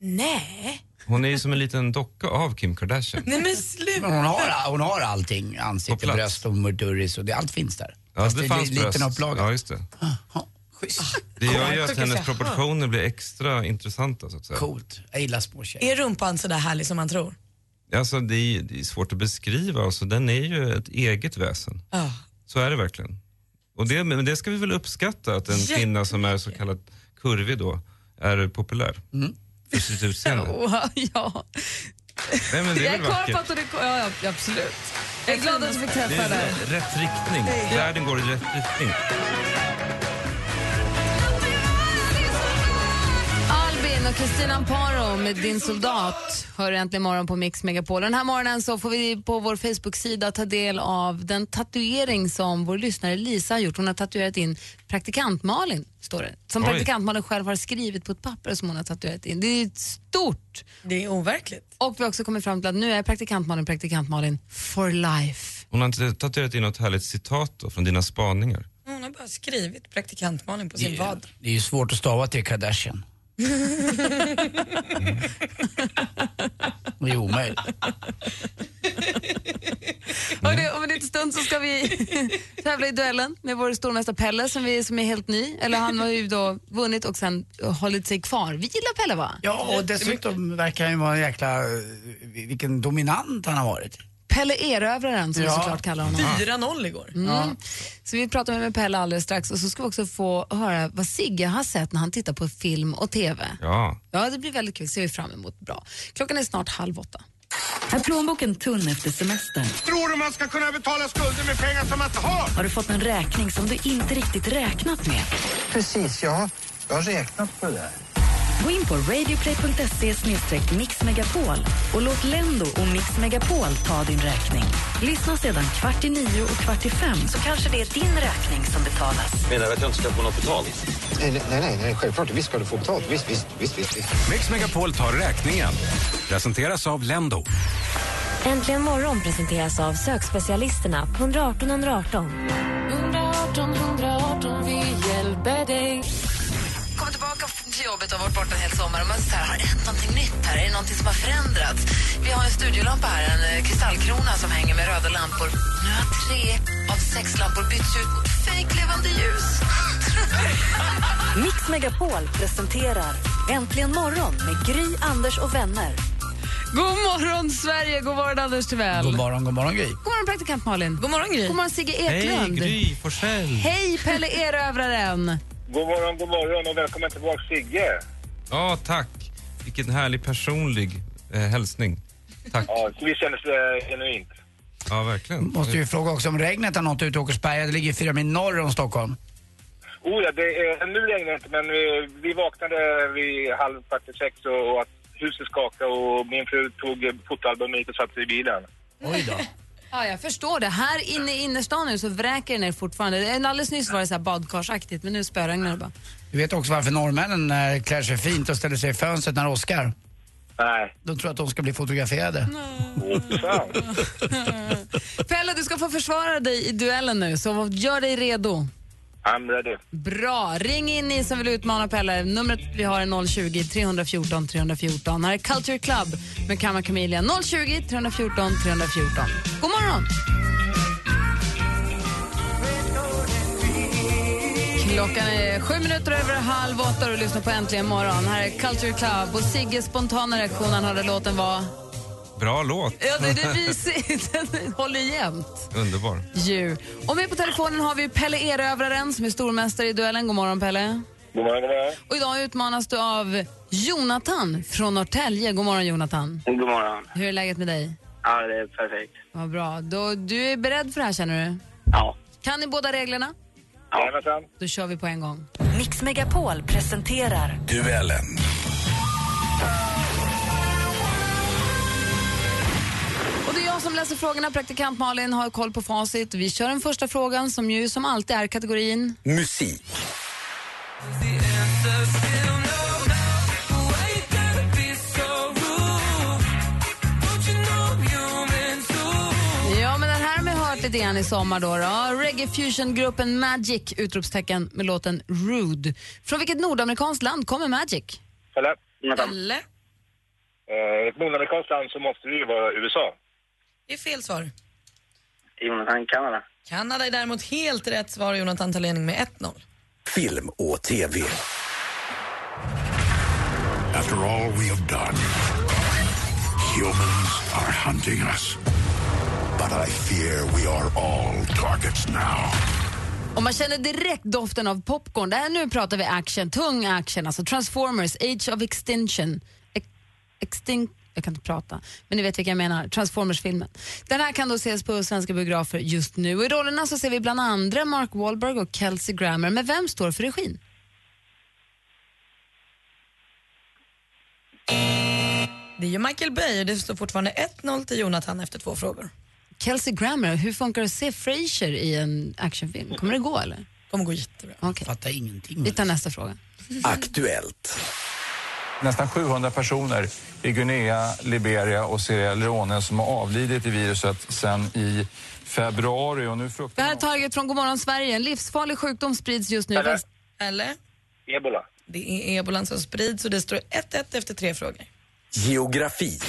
Nej. 0.00 0.82
Hon 1.06 1.24
är 1.24 1.28
ju 1.28 1.38
som 1.38 1.52
en 1.52 1.58
liten 1.58 1.92
docka 1.92 2.26
av 2.26 2.54
Kim 2.54 2.76
Kardashian. 2.76 3.22
Nej 3.26 3.40
men 3.42 3.56
sluta. 3.56 4.00
Men 4.00 4.12
hon 4.12 4.24
har, 4.24 4.70
hon 4.70 4.80
har 4.80 5.00
allting. 5.00 5.56
Ansikte, 5.56 6.06
bröst 6.06 6.46
och 6.46 6.56
murduris 6.56 7.18
och 7.18 7.24
det, 7.24 7.32
allt 7.32 7.50
finns 7.50 7.76
där. 7.76 7.94
Ja, 8.14 8.20
Fast 8.24 8.38
det 8.38 8.44
är 8.44 8.48
fanns 8.48 8.70
li- 8.70 8.84
liten 8.86 9.02
upplaga. 9.02 9.42
Ja, 9.42 9.50
just 9.50 9.68
det. 9.68 9.82
Ja, 10.34 10.48
schysst. 10.80 11.16
Det 11.38 11.46
gör 11.46 11.72
ju 11.72 11.82
att 11.82 11.96
hennes 11.96 12.24
proportioner 12.24 12.86
blir 12.86 13.00
extra 13.00 13.64
intressanta 13.66 14.30
så 14.30 14.36
att 14.36 14.44
säga. 14.46 14.58
Coolt. 14.58 15.00
Jag 15.12 15.20
gillar 15.20 15.40
små 15.40 15.64
tjejer. 15.64 15.92
Är 15.92 15.96
rumpan 15.96 16.38
så 16.38 16.48
där 16.48 16.58
härlig 16.58 16.86
som 16.86 16.96
man 16.96 17.08
tror? 17.08 17.34
Alltså 17.96 18.20
det 18.20 18.34
är, 18.34 18.62
det 18.62 18.80
är 18.80 18.84
svårt 18.84 19.12
att 19.12 19.18
beskriva, 19.18 19.82
alltså, 19.82 20.04
den 20.04 20.28
är 20.28 20.42
ju 20.42 20.72
ett 20.74 20.88
eget 20.88 21.36
väsen. 21.36 21.82
Ja. 21.90 22.12
Så 22.46 22.58
är 22.60 22.70
det 22.70 22.76
verkligen. 22.76 23.18
Och 23.76 23.88
det, 23.88 24.04
men 24.04 24.24
det 24.24 24.36
ska 24.36 24.50
vi 24.50 24.56
väl 24.56 24.72
uppskatta, 24.72 25.36
att 25.36 25.48
en 25.48 25.66
kvinna 25.66 26.04
som 26.04 26.24
är 26.24 26.38
så 26.38 26.50
kallad 26.52 26.78
kurvig 27.20 27.58
då 27.58 27.80
är 28.20 28.48
populär. 28.48 29.00
För 29.70 29.78
sitt 29.78 30.02
utseende. 30.10 30.44
Wow, 30.44 30.70
ja. 30.94 31.44
Nej, 32.52 32.62
men 32.62 32.74
det 32.76 32.82
Jag 32.84 32.94
är 32.94 32.98
är 32.98 33.02
väl 33.02 33.06
kvar 33.06 33.32
på 33.32 33.38
att 33.38 33.48
du, 33.48 33.62
ja, 33.78 34.10
ja, 34.22 34.28
absolut. 34.28 34.74
Jag 35.26 35.36
är 35.36 35.40
glad 35.42 35.64
att 35.64 35.72
du 35.72 35.78
fick 35.80 35.88
Det 35.88 35.94
träffa 36.08 36.22
är 36.22 36.28
dig. 36.28 36.52
rätt 36.68 36.96
riktning. 36.96 37.44
Världen 37.76 38.04
går 38.04 38.18
i 38.18 38.22
rätt 38.22 38.42
riktning. 38.56 38.88
Och 44.08 44.14
Kristina 44.14 44.54
Amparo 44.54 45.16
med 45.16 45.36
Din 45.36 45.60
soldat 45.60 46.46
hör 46.56 46.72
äntligen 46.72 47.02
morgon 47.02 47.26
på 47.26 47.36
Mix 47.36 47.64
Megapol. 47.64 48.02
Den 48.02 48.14
här 48.14 48.24
morgonen 48.24 48.62
så 48.62 48.78
får 48.78 48.90
vi 48.90 49.22
på 49.22 49.40
vår 49.40 49.56
Facebook-sida 49.56 50.32
ta 50.32 50.44
del 50.44 50.78
av 50.78 51.26
den 51.26 51.46
tatuering 51.46 52.28
som 52.28 52.64
vår 52.64 52.78
lyssnare 52.78 53.16
Lisa 53.16 53.54
har 53.54 53.58
gjort. 53.58 53.76
Hon 53.76 53.86
har 53.86 53.94
tatuerat 53.94 54.36
in 54.36 54.56
praktikant 54.88 55.42
Malin, 55.42 55.84
står 56.00 56.22
det. 56.22 56.34
Som 56.46 56.62
Oj. 56.62 56.68
praktikant 56.68 57.04
Malin 57.04 57.22
själv 57.22 57.46
har 57.46 57.56
skrivit 57.56 58.04
på 58.04 58.12
ett 58.12 58.22
papper 58.22 58.54
som 58.54 58.68
hon 58.68 58.76
har 58.76 58.84
tatuerat 58.84 59.26
in. 59.26 59.40
Det 59.40 59.46
är 59.46 59.70
stort! 59.74 60.64
Det 60.82 61.04
är 61.04 61.08
overkligt. 61.08 61.74
Och 61.78 61.94
vi 61.98 62.02
har 62.02 62.08
också 62.08 62.24
kommit 62.24 62.44
fram 62.44 62.60
till 62.60 62.68
att 62.68 62.74
nu 62.74 62.92
är 62.92 63.02
praktikant 63.02 63.46
Malin 63.46 63.64
praktikant 63.64 64.08
Malin 64.08 64.38
for 64.50 64.90
life. 64.90 65.66
Hon 65.70 65.80
har 65.80 65.86
inte 65.86 66.12
tatuerat 66.12 66.54
in 66.54 66.62
något 66.62 66.76
härligt 66.76 67.04
citat 67.04 67.52
då, 67.56 67.70
från 67.70 67.84
dina 67.84 68.02
spaningar. 68.02 68.66
Hon 68.86 69.02
har 69.02 69.10
bara 69.10 69.28
skrivit 69.28 69.90
praktikantmannen 69.90 70.68
på 70.68 70.78
sin 70.78 70.98
vad. 70.98 71.26
Det 71.40 71.48
är 71.48 71.52
ju 71.52 71.60
svårt 71.60 71.92
att 71.92 71.98
stava 71.98 72.26
till 72.26 72.44
Kardashian. 72.44 73.04
Det 76.98 77.10
är 77.10 77.16
omöjligt. 77.16 77.60
Hörrni, 80.42 80.70
om 80.76 80.82
en 80.82 80.88
liten 80.88 81.08
stund 81.08 81.34
så 81.34 81.40
ska 81.40 81.58
vi 81.58 81.88
tävla 82.62 82.86
i 82.86 82.90
duellen 82.92 83.36
med 83.42 83.56
vår 83.56 83.72
stormästare 83.72 84.16
Pelle 84.16 84.48
som, 84.48 84.64
vi, 84.64 84.84
som 84.84 84.98
är 84.98 85.04
helt 85.04 85.28
ny. 85.28 85.56
Eller 85.60 85.78
han 85.78 85.98
har 85.98 86.08
ju 86.08 86.28
då 86.28 86.58
vunnit 86.68 87.04
och 87.04 87.16
sen 87.16 87.44
hållit 87.80 88.06
sig 88.06 88.20
kvar. 88.20 88.54
Vi 88.54 88.66
gillar 88.66 89.02
Pelle 89.02 89.14
va? 89.14 89.32
Ja, 89.42 89.76
och 89.76 89.84
dessutom 89.84 90.56
verkar 90.56 90.84
han 90.84 90.92
ju 90.92 90.98
vara 90.98 91.14
en 91.14 91.20
jäkla... 91.20 91.62
Vilken 92.22 92.80
dominant 92.80 93.46
han 93.46 93.56
har 93.56 93.64
varit. 93.64 93.98
Pelle 94.38 94.54
Erövraren 94.54 95.34
som 95.34 95.42
vi 95.42 95.48
Ja. 95.48 95.54
såklart 95.54 95.82
kallar 95.82 96.04
honom. 96.04 96.20
4-0 96.38 96.86
igår. 96.86 97.12
Mm. 97.14 97.56
Så 98.04 98.16
vi 98.16 98.28
pratar 98.28 98.58
med 98.58 98.74
Pelle 98.74 98.98
alldeles 98.98 99.24
strax 99.24 99.50
och 99.50 99.58
så 99.58 99.70
ska 99.70 99.82
vi 99.82 99.88
också 99.88 100.06
få 100.06 100.46
höra 100.50 100.88
vad 100.88 101.06
Sigge 101.06 101.46
har 101.46 101.64
sett 101.64 101.92
när 101.92 102.00
han 102.00 102.10
tittar 102.10 102.32
på 102.32 102.48
film 102.48 102.94
och 102.94 103.10
TV. 103.10 103.46
Ja. 103.60 104.00
Ja, 104.10 104.30
det 104.30 104.38
blir 104.38 104.52
väldigt 104.52 104.74
kul. 104.74 104.88
ser 104.88 105.00
vi 105.00 105.08
fram 105.08 105.30
emot. 105.32 105.60
Bra. 105.60 105.84
Klockan 106.12 106.38
är 106.38 106.42
snart 106.44 106.68
halv 106.68 106.98
åtta. 106.98 107.20
Är 107.90 108.00
plånboken 108.00 108.54
tunn 108.54 108.88
efter 108.88 109.10
semestern? 109.10 109.64
Tror 109.86 110.08
du 110.08 110.16
man 110.16 110.32
ska 110.32 110.46
kunna 110.48 110.72
betala 110.72 111.08
skulder 111.08 111.44
med 111.46 111.58
pengar 111.58 111.84
som 111.84 111.98
man 111.98 112.08
inte 112.08 112.20
har? 112.20 112.48
Har 112.56 112.62
du 112.62 112.70
fått 112.70 112.90
en 112.90 113.00
räkning 113.00 113.50
som 113.50 113.66
du 113.66 113.74
inte 113.82 114.14
riktigt 114.14 114.48
räknat 114.48 115.06
med? 115.06 115.22
Precis, 115.72 116.22
ja. 116.22 116.50
Jag 116.88 116.94
har 116.96 117.02
räknat 117.02 117.60
på 117.60 117.66
det 117.66 117.72
där. 117.72 117.90
Gå 118.64 118.70
in 118.70 118.86
på 118.86 118.94
radioplay.se 118.94 120.14
mixmegapol 120.76 121.58
och 121.94 122.02
låt 122.02 122.24
Lendo 122.24 122.64
och 122.64 122.88
Mix 122.92 123.18
Megapol 123.18 123.74
ta 123.86 124.04
din 124.04 124.18
räkning. 124.18 124.64
Lyssna 125.02 125.36
sedan 125.36 125.64
kvart 125.80 126.04
i 126.04 126.10
nio 126.10 126.42
och 126.42 126.48
kvart 126.48 126.86
i 126.86 126.90
fem 126.90 127.28
så 127.28 127.38
kanske 127.38 127.68
det 127.70 127.80
är 127.80 127.86
din 127.94 128.14
räkning 128.14 128.64
som 128.72 128.84
betalas. 128.84 129.50
Menar 129.50 129.66
du 129.66 129.72
att 129.72 129.80
jag 129.80 129.88
inte 129.88 130.02
ska 130.02 130.10
få 130.10 130.22
något 130.22 130.36
betalt? 130.36 130.86
Nej, 131.20 131.32
nej, 131.32 131.60
nej, 131.60 131.78
nej 131.82 131.94
självklart. 131.94 132.30
Visst 132.30 132.48
ska 132.48 132.58
du 132.58 132.64
få 132.64 132.76
betalt. 132.76 133.04
Visst, 133.10 133.30
visst, 133.30 133.46
visst, 133.58 133.78
visst. 133.78 133.96
visst. 133.96 134.30
Mix 134.30 134.50
Megapol 134.50 134.92
tar 134.92 135.12
räkningen. 135.12 135.72
Presenteras 136.28 136.86
av 136.86 137.02
Lendo. 137.02 137.44
Äntligen 138.44 138.82
morgon 138.82 139.20
presenteras 139.20 139.80
av 139.80 139.92
sökspecialisterna 139.92 141.06
på 141.06 141.22
118 141.22 141.70
118. 141.70 142.48
118 142.90 143.74
118, 143.74 144.64
vi 144.64 144.76
hjälper 145.08 145.66
dig. 145.66 146.02
Tillbaka 147.38 147.70
till 147.70 147.84
jobbet 147.84 148.12
och 148.12 148.18
har 148.18 148.24
varit 148.26 148.34
borta 148.34 148.54
en 148.54 148.60
hel 148.66 148.70
sommar. 148.80 149.00
Och 149.02 149.10
man 149.14 149.18
säger, 149.30 149.46
har 149.50 149.58
det 149.58 149.66
hänt 149.72 149.86
någonting 149.86 150.12
nytt 150.20 150.40
här? 150.46 150.56
Är 150.58 150.64
det 150.66 150.72
någonting 150.78 150.96
som 151.00 151.06
har 151.06 151.18
förändrats? 151.24 151.80
Vi 152.24 152.30
har 152.30 152.44
en 152.44 152.50
studiolampa 152.50 153.06
här, 153.06 153.22
en 153.34 153.42
eh, 153.48 153.64
kristallkrona 153.68 154.32
som 154.42 154.50
hänger 154.50 154.74
med 154.78 154.86
röda 154.92 155.08
lampor. 155.18 155.48
Nu 155.84 155.90
har 155.98 156.06
tre 156.24 156.42
av 156.92 156.98
sex 157.14 157.26
lampor 157.40 157.64
bytts 157.70 157.94
ut 158.00 158.10
mot 158.16 158.28
fejklevande 158.46 159.08
ljus. 159.18 159.46
Mix 161.44 161.56
Megapol 161.72 162.22
presenterar 162.38 163.14
Äntligen 163.56 163.92
morgon 164.00 164.34
med 164.46 164.56
Gry, 164.68 164.88
Anders 165.12 165.38
och 165.38 165.54
vänner. 165.54 165.92
God 166.72 166.94
morgon, 167.08 167.50
Sverige! 167.50 168.00
God 168.00 168.16
morgon, 168.16 168.38
Anders 168.38 168.66
Timell. 168.66 169.04
God 169.04 169.16
morgon, 169.16 169.44
god 169.44 169.54
morgon 169.54 169.74
Gry. 169.74 169.86
God 169.86 170.04
morgon, 170.12 170.26
praktikant 170.26 170.64
Malin. 170.64 170.98
God 171.02 171.10
morgon 171.10 171.30
Gry. 171.32 171.46
God 171.46 171.56
morgon, 171.56 171.70
Sigge 171.70 171.92
Hej 171.92 172.26
Eklund. 172.26 172.58
Gry 172.58 172.96
Forssell. 173.02 173.46
Hej, 173.46 173.98
Pelle 174.04 174.26
Erövraren. 174.26 175.38
God 175.70 175.86
morgon, 175.86 176.18
god 176.18 176.28
morgon 176.28 176.66
och 176.66 176.76
välkommen 176.76 177.10
tillbaka 177.10 177.42
Sigge. 177.48 178.00
Ja, 178.50 178.78
tack. 178.84 179.08
Vilken 179.64 179.90
härlig 179.90 180.24
personlig 180.24 180.90
eh, 181.34 181.40
hälsning. 181.40 181.96
Tack. 182.52 182.64
Ja, 182.68 182.90
vi 183.00 183.14
känner 183.14 183.40
det 183.44 183.86
genuint. 183.90 184.28
Ja, 184.90 185.02
verkligen. 185.02 185.44
Måste 185.44 185.76
ju 185.76 185.86
fråga 185.86 186.10
också 186.10 186.28
om 186.28 186.38
regnet 186.38 186.76
har 186.76 186.82
nått 186.82 187.02
ut 187.02 187.16
i 187.16 187.18
Åkersberga. 187.18 187.66
Det 187.66 187.72
ligger 187.72 187.92
fyra 187.92 188.12
mil 188.12 188.26
norr 188.26 188.60
om 188.60 188.70
Stockholm. 188.70 189.16
Oh 190.02 190.22
ja, 190.22 190.32
det 190.32 190.42
är, 190.42 190.86
nu 190.86 191.00
regnar 191.00 191.32
det 191.32 191.34
inte 191.34 191.48
men 191.48 191.66
vi, 191.68 192.08
vi 192.22 192.32
vaknade 192.32 193.08
vid 193.14 193.52
halv 193.52 193.82
kvart 193.82 194.08
i 194.08 194.12
sex 194.12 194.44
och, 194.44 194.72
och 194.72 194.80
att 194.82 194.88
huset 195.12 195.46
skakade 195.46 195.90
och 195.90 196.26
min 196.26 196.46
fru 196.46 196.70
tog 196.70 196.98
fotoalbum 197.28 197.74
hit 197.74 197.88
och 197.88 197.94
satte 197.94 198.20
i 198.20 198.26
bilen. 198.26 198.62
Oj 199.00 199.24
då. 199.28 199.34
Ja, 199.90 200.06
jag 200.06 200.20
förstår 200.20 200.60
det. 200.60 200.66
Här 200.68 201.10
inne 201.16 201.32
i 201.32 201.38
innerstan 201.42 201.86
nu 201.86 201.98
så 201.98 202.08
vräker 202.08 202.54
det 202.54 202.60
ner 202.60 202.72
fortfarande. 202.72 203.34
Alldeles 203.34 203.70
nyss 203.70 203.90
var 203.90 204.00
det 204.00 204.06
så 204.06 204.14
här 204.14 204.20
badkarsaktigt, 204.20 205.04
men 205.04 205.12
nu 205.12 205.24
spöregnar 205.24 205.70
det 205.70 205.76
bara. 205.76 205.92
Du 206.32 206.38
vet 206.38 206.52
också 206.52 206.72
varför 206.72 206.90
norrmännen 206.90 207.50
eh, 207.50 207.82
klär 207.82 208.02
sig 208.02 208.18
fint 208.18 208.48
och 208.48 208.56
ställer 208.56 208.76
sig 208.76 208.90
i 208.90 208.94
fönstret 208.94 209.36
när 209.36 209.46
Oscar. 209.46 209.92
Nej. 210.58 210.94
De 211.02 211.18
tror 211.18 211.30
att 211.30 211.36
de 211.36 211.48
ska 211.48 211.62
bli 211.62 211.72
fotograferade. 211.72 212.48
Pelle, 215.28 215.54
du 215.56 215.62
ska 215.62 215.78
få 215.78 215.88
försvara 215.88 216.40
dig 216.40 216.68
i 216.68 216.72
duellen 216.72 217.20
nu, 217.20 217.36
så 217.36 217.68
gör 217.70 218.00
dig 218.00 218.16
redo. 218.16 218.66
I'm 219.34 219.48
ready. 219.50 219.76
Bra. 219.90 220.56
Ring 220.58 220.88
in 220.88 221.08
ni 221.08 221.24
som 221.24 221.38
vill 221.38 221.48
utmana 221.48 221.88
Pelle. 221.88 222.24
Numret 222.24 222.60
vi 222.76 222.82
har 222.82 223.00
är 223.00 223.06
020-314 223.06 224.46
314. 224.46 225.24
Här 225.24 225.34
är 225.34 225.38
Culture 225.38 225.78
Club 225.78 226.08
med 226.48 226.60
Kamma 226.60 226.82
Chameleon. 226.82 227.30
020 227.42 227.82
314 227.88 228.50
314. 228.64 229.24
God 229.60 229.70
morgon! 229.70 230.04
Klockan 234.92 235.28
är 235.28 235.60
sju 235.60 235.74
minuter 235.82 236.12
över 236.12 236.34
halv 236.34 236.80
åtta 236.80 237.04
och 237.06 237.10
du 237.10 237.16
lyssnar 237.16 237.40
på 237.40 237.50
Äntligen 237.50 237.86
morgon. 237.86 238.24
Här 238.26 238.46
är 238.46 238.50
Culture 238.50 238.92
Club 238.92 239.34
och 239.34 239.40
Sigges 239.40 239.84
spontana 239.84 240.38
reaktion 240.38 240.68
han 240.68 240.84
hörde 240.84 241.02
låten 241.02 241.36
var... 241.36 241.87
Bra 242.40 242.62
låt. 242.62 242.94
Ja, 242.98 243.16
det 243.20 243.42
är 243.42 243.54
mysigt. 243.54 244.32
Den 244.52 244.72
håller 244.72 245.00
jämt. 245.00 245.70
Underbar. 245.76 246.20
Ju. 246.34 246.76
Och 247.08 247.16
med 247.16 247.30
på 247.30 247.36
telefonen 247.36 247.80
har 247.80 247.94
vi 247.94 248.08
Pelle 248.08 248.38
Erövraren 248.38 249.12
som 249.12 249.24
är 249.24 249.30
stormästare 249.30 249.86
i 249.88 249.92
duellen. 249.92 250.26
God 250.26 250.36
morgon 250.36 250.60
Pelle. 250.60 251.02
God 251.34 251.44
morgon, 251.44 251.60
god 251.60 251.70
morgon. 251.70 251.94
Och 252.10 252.16
idag 252.16 252.42
utmanas 252.42 252.86
du 252.86 252.98
av 252.98 253.44
Jonathan 253.70 254.62
från 254.70 254.94
Norrtälje. 254.94 255.52
God 255.52 255.64
morgon 255.64 255.86
Jonathan. 255.86 256.42
God 256.46 256.58
morgon. 256.58 257.04
Hur 257.14 257.24
är 257.28 257.32
läget 257.32 257.58
med 257.58 257.66
dig? 257.66 257.92
Ja, 258.22 258.40
det 258.46 258.54
är 258.60 258.66
perfekt. 258.66 259.12
Vad 259.32 259.50
bra. 259.50 259.80
Då, 259.80 260.14
du 260.14 260.36
är 260.44 260.56
beredd 260.56 260.92
för 260.94 261.00
det 261.00 261.06
här 261.06 261.12
känner 261.12 261.46
du? 261.46 261.56
Ja. 261.92 262.16
Kan 262.42 262.60
ni 262.60 262.66
båda 262.66 262.92
reglerna? 262.92 263.34
Jajamensan. 263.92 264.42
Då 264.60 264.66
kör 264.66 264.86
vi 264.86 264.96
på 264.96 265.06
en 265.06 265.20
gång. 265.20 265.46
Mix 265.78 266.02
Megapol 266.02 266.62
presenterar 266.62 267.58
Duellen. 267.68 268.24
Läser 273.98 274.16
frågorna. 274.16 274.50
Praktikant 274.50 274.98
Malin 274.98 275.32
har 275.32 275.50
koll 275.50 275.72
på 275.72 275.82
facit. 275.82 276.34
Vi 276.34 276.50
kör 276.50 276.68
den 276.68 276.80
första 276.80 277.08
frågan 277.08 277.50
som 277.50 277.70
ju 277.70 277.88
som 277.88 278.04
alltid 278.04 278.36
är 278.36 278.46
kategorin 278.46 279.16
Musik. 279.22 279.82
Ja, 289.80 289.98
men 289.98 290.08
den 290.08 290.20
här 290.26 290.38
har 290.38 290.44
vi 290.44 290.50
hört 290.50 290.82
lite 290.82 290.98
grann 290.98 291.16
i 291.16 291.24
sommar 291.24 291.60
då. 291.60 291.76
då. 291.76 292.22
Reggae 292.22 292.46
fusion-gruppen 292.46 293.38
Magic, 293.38 293.94
utropstecken 293.98 294.70
med 294.72 294.86
låten 294.86 295.22
Rude. 295.28 295.94
Från 296.24 296.38
vilket 296.38 296.60
nordamerikanskt 296.60 297.22
land 297.22 297.46
kommer 297.46 297.68
Magic? 297.68 298.20
Eller? 298.56 298.74
Eller? 299.22 299.60
Eh, 300.70 301.08
ett 301.08 301.18
nordamerikanskt 301.18 301.70
land 301.70 301.90
så 301.90 301.98
måste 301.98 302.28
det 302.28 302.34
ju 302.34 302.44
vara 302.44 302.72
USA. 302.72 303.14
Det 303.88 303.94
är 303.94 303.98
fel 303.98 304.22
svar. 304.22 304.50
Jonathan, 305.60 306.06
Kanada. 306.08 306.44
Kanada 306.68 307.06
är 307.06 307.10
däremot 307.10 307.42
helt 307.42 307.86
rätt 307.86 308.10
svar. 308.10 308.34
Jonathan 308.34 308.72
tar 308.72 308.80
ledning 308.80 309.06
med 309.06 309.26
1-0. 309.38 309.50
Film 310.14 310.48
och 310.48 310.82
TV. 310.82 311.20
After 313.94 314.16
all 314.16 314.52
we 314.52 314.68
have 314.68 314.86
done, 314.88 315.18
humans 316.76 317.30
are 317.54 317.72
hunting 317.72 318.20
us. 318.20 318.56
But 319.58 319.88
I 319.88 319.90
fear 319.90 320.42
we 320.56 320.68
are 320.70 320.90
all 320.96 321.46
targets 321.46 322.08
now. 322.08 322.52
Och 323.36 323.42
man 323.42 323.52
känner 323.52 323.78
direkt 323.78 324.24
doften 324.24 324.66
av 324.66 324.82
popcorn. 324.82 325.30
Där 325.30 325.48
nu 325.48 325.70
pratar 325.70 325.96
vi 325.96 326.04
action, 326.04 326.50
tung 326.50 326.86
action, 326.86 327.26
alltså 327.26 327.44
Transformers, 327.44 328.16
Age 328.20 328.48
of 328.54 328.62
Extinction. 328.62 329.40
Ex 329.74 329.86
extin 330.40 330.88
jag 331.18 331.24
kan 331.24 331.32
inte 331.34 331.46
prata, 331.46 331.80
men 332.08 332.16
ni 332.16 332.22
vet 332.22 332.38
vilka 332.38 332.50
jag 332.50 332.58
menar. 332.58 332.88
Transformers-filmen. 332.88 333.68
Den 334.08 334.20
här 334.20 334.32
kan 334.32 334.48
då 334.48 334.54
ses 334.54 334.82
på 334.82 335.04
svenska 335.04 335.34
biografer 335.34 335.78
just 335.78 336.16
nu. 336.16 336.36
Och 336.36 336.44
I 336.44 336.48
rollerna 336.48 336.86
så 336.86 336.98
ser 336.98 337.10
vi 337.10 337.20
bland 337.20 337.40
andra 337.40 337.84
Mark 337.84 338.10
Wahlberg 338.12 338.58
och 338.58 338.68
Kelsey 338.72 339.14
Grammer. 339.14 339.50
Men 339.50 339.66
vem 339.66 339.88
står 339.88 340.12
för 340.12 340.22
regin? 340.22 340.58
Det 345.80 345.86
är 345.86 345.90
ju 345.90 345.98
Michael 345.98 346.32
Bay 346.32 346.60
och 346.60 346.66
det 346.66 346.76
står 346.76 346.96
fortfarande 346.96 347.34
1-0 347.62 347.84
till 347.84 347.98
Jonathan 347.98 348.40
efter 348.40 348.58
två 348.58 348.76
frågor. 348.76 349.10
Kelsey 349.58 349.92
Grammer, 349.92 350.36
hur 350.36 350.52
funkar 350.52 350.82
det 350.82 350.86
att 350.86 350.92
se 350.92 351.12
Frasier 351.12 351.72
i 351.72 351.94
en 351.94 352.34
actionfilm? 352.38 352.94
Kommer 352.94 353.12
det 353.12 353.18
gå 353.18 353.38
eller? 353.38 353.66
kommer 353.90 354.04
gå 354.04 354.12
jättebra. 354.12 354.54
Okay. 354.60 354.84
Fattar 354.84 355.10
ingenting. 355.10 355.62
Vi 355.62 355.70
tar 355.70 355.84
nästa 355.84 356.10
fråga. 356.10 356.36
Aktuellt. 356.82 357.78
Nästan 358.82 359.08
700 359.08 359.50
personer 359.50 360.08
i 360.42 360.52
Guinea, 360.52 361.14
Liberia 361.22 361.84
och 361.84 362.00
Sierra 362.00 362.34
Leone 362.34 362.82
som 362.82 362.98
har 362.98 363.06
avlidit 363.06 363.66
i 363.66 363.70
viruset 363.70 364.32
sen 364.32 364.60
i 364.60 365.06
februari. 365.44 366.26
Och 366.26 366.38
nu 366.38 366.50
fruktar 366.50 366.82
Det 366.82 366.88
här 366.88 366.96
är 366.96 367.00
taget 367.00 367.34
från 367.34 367.46
Godmorgon 367.46 367.78
Sverige. 367.78 368.16
En 368.16 368.22
livsfarlig 368.22 368.78
sjukdom 368.78 369.14
sprids 369.14 369.50
just 369.50 369.68
nu. 369.68 369.76
Eller? 369.76 370.00
Eller? 370.40 370.74
Ebola. 371.26 371.64
Det 371.86 372.10
är 372.10 372.38
ebolan 372.38 372.66
som 372.66 372.78
sprids 372.78 373.24
och 373.24 373.30
det 373.30 373.40
står 373.40 373.56
1-1 373.56 374.04
efter 374.12 374.34
tre 374.34 374.54
frågor. 374.54 374.82
Geografi. 375.30 376.20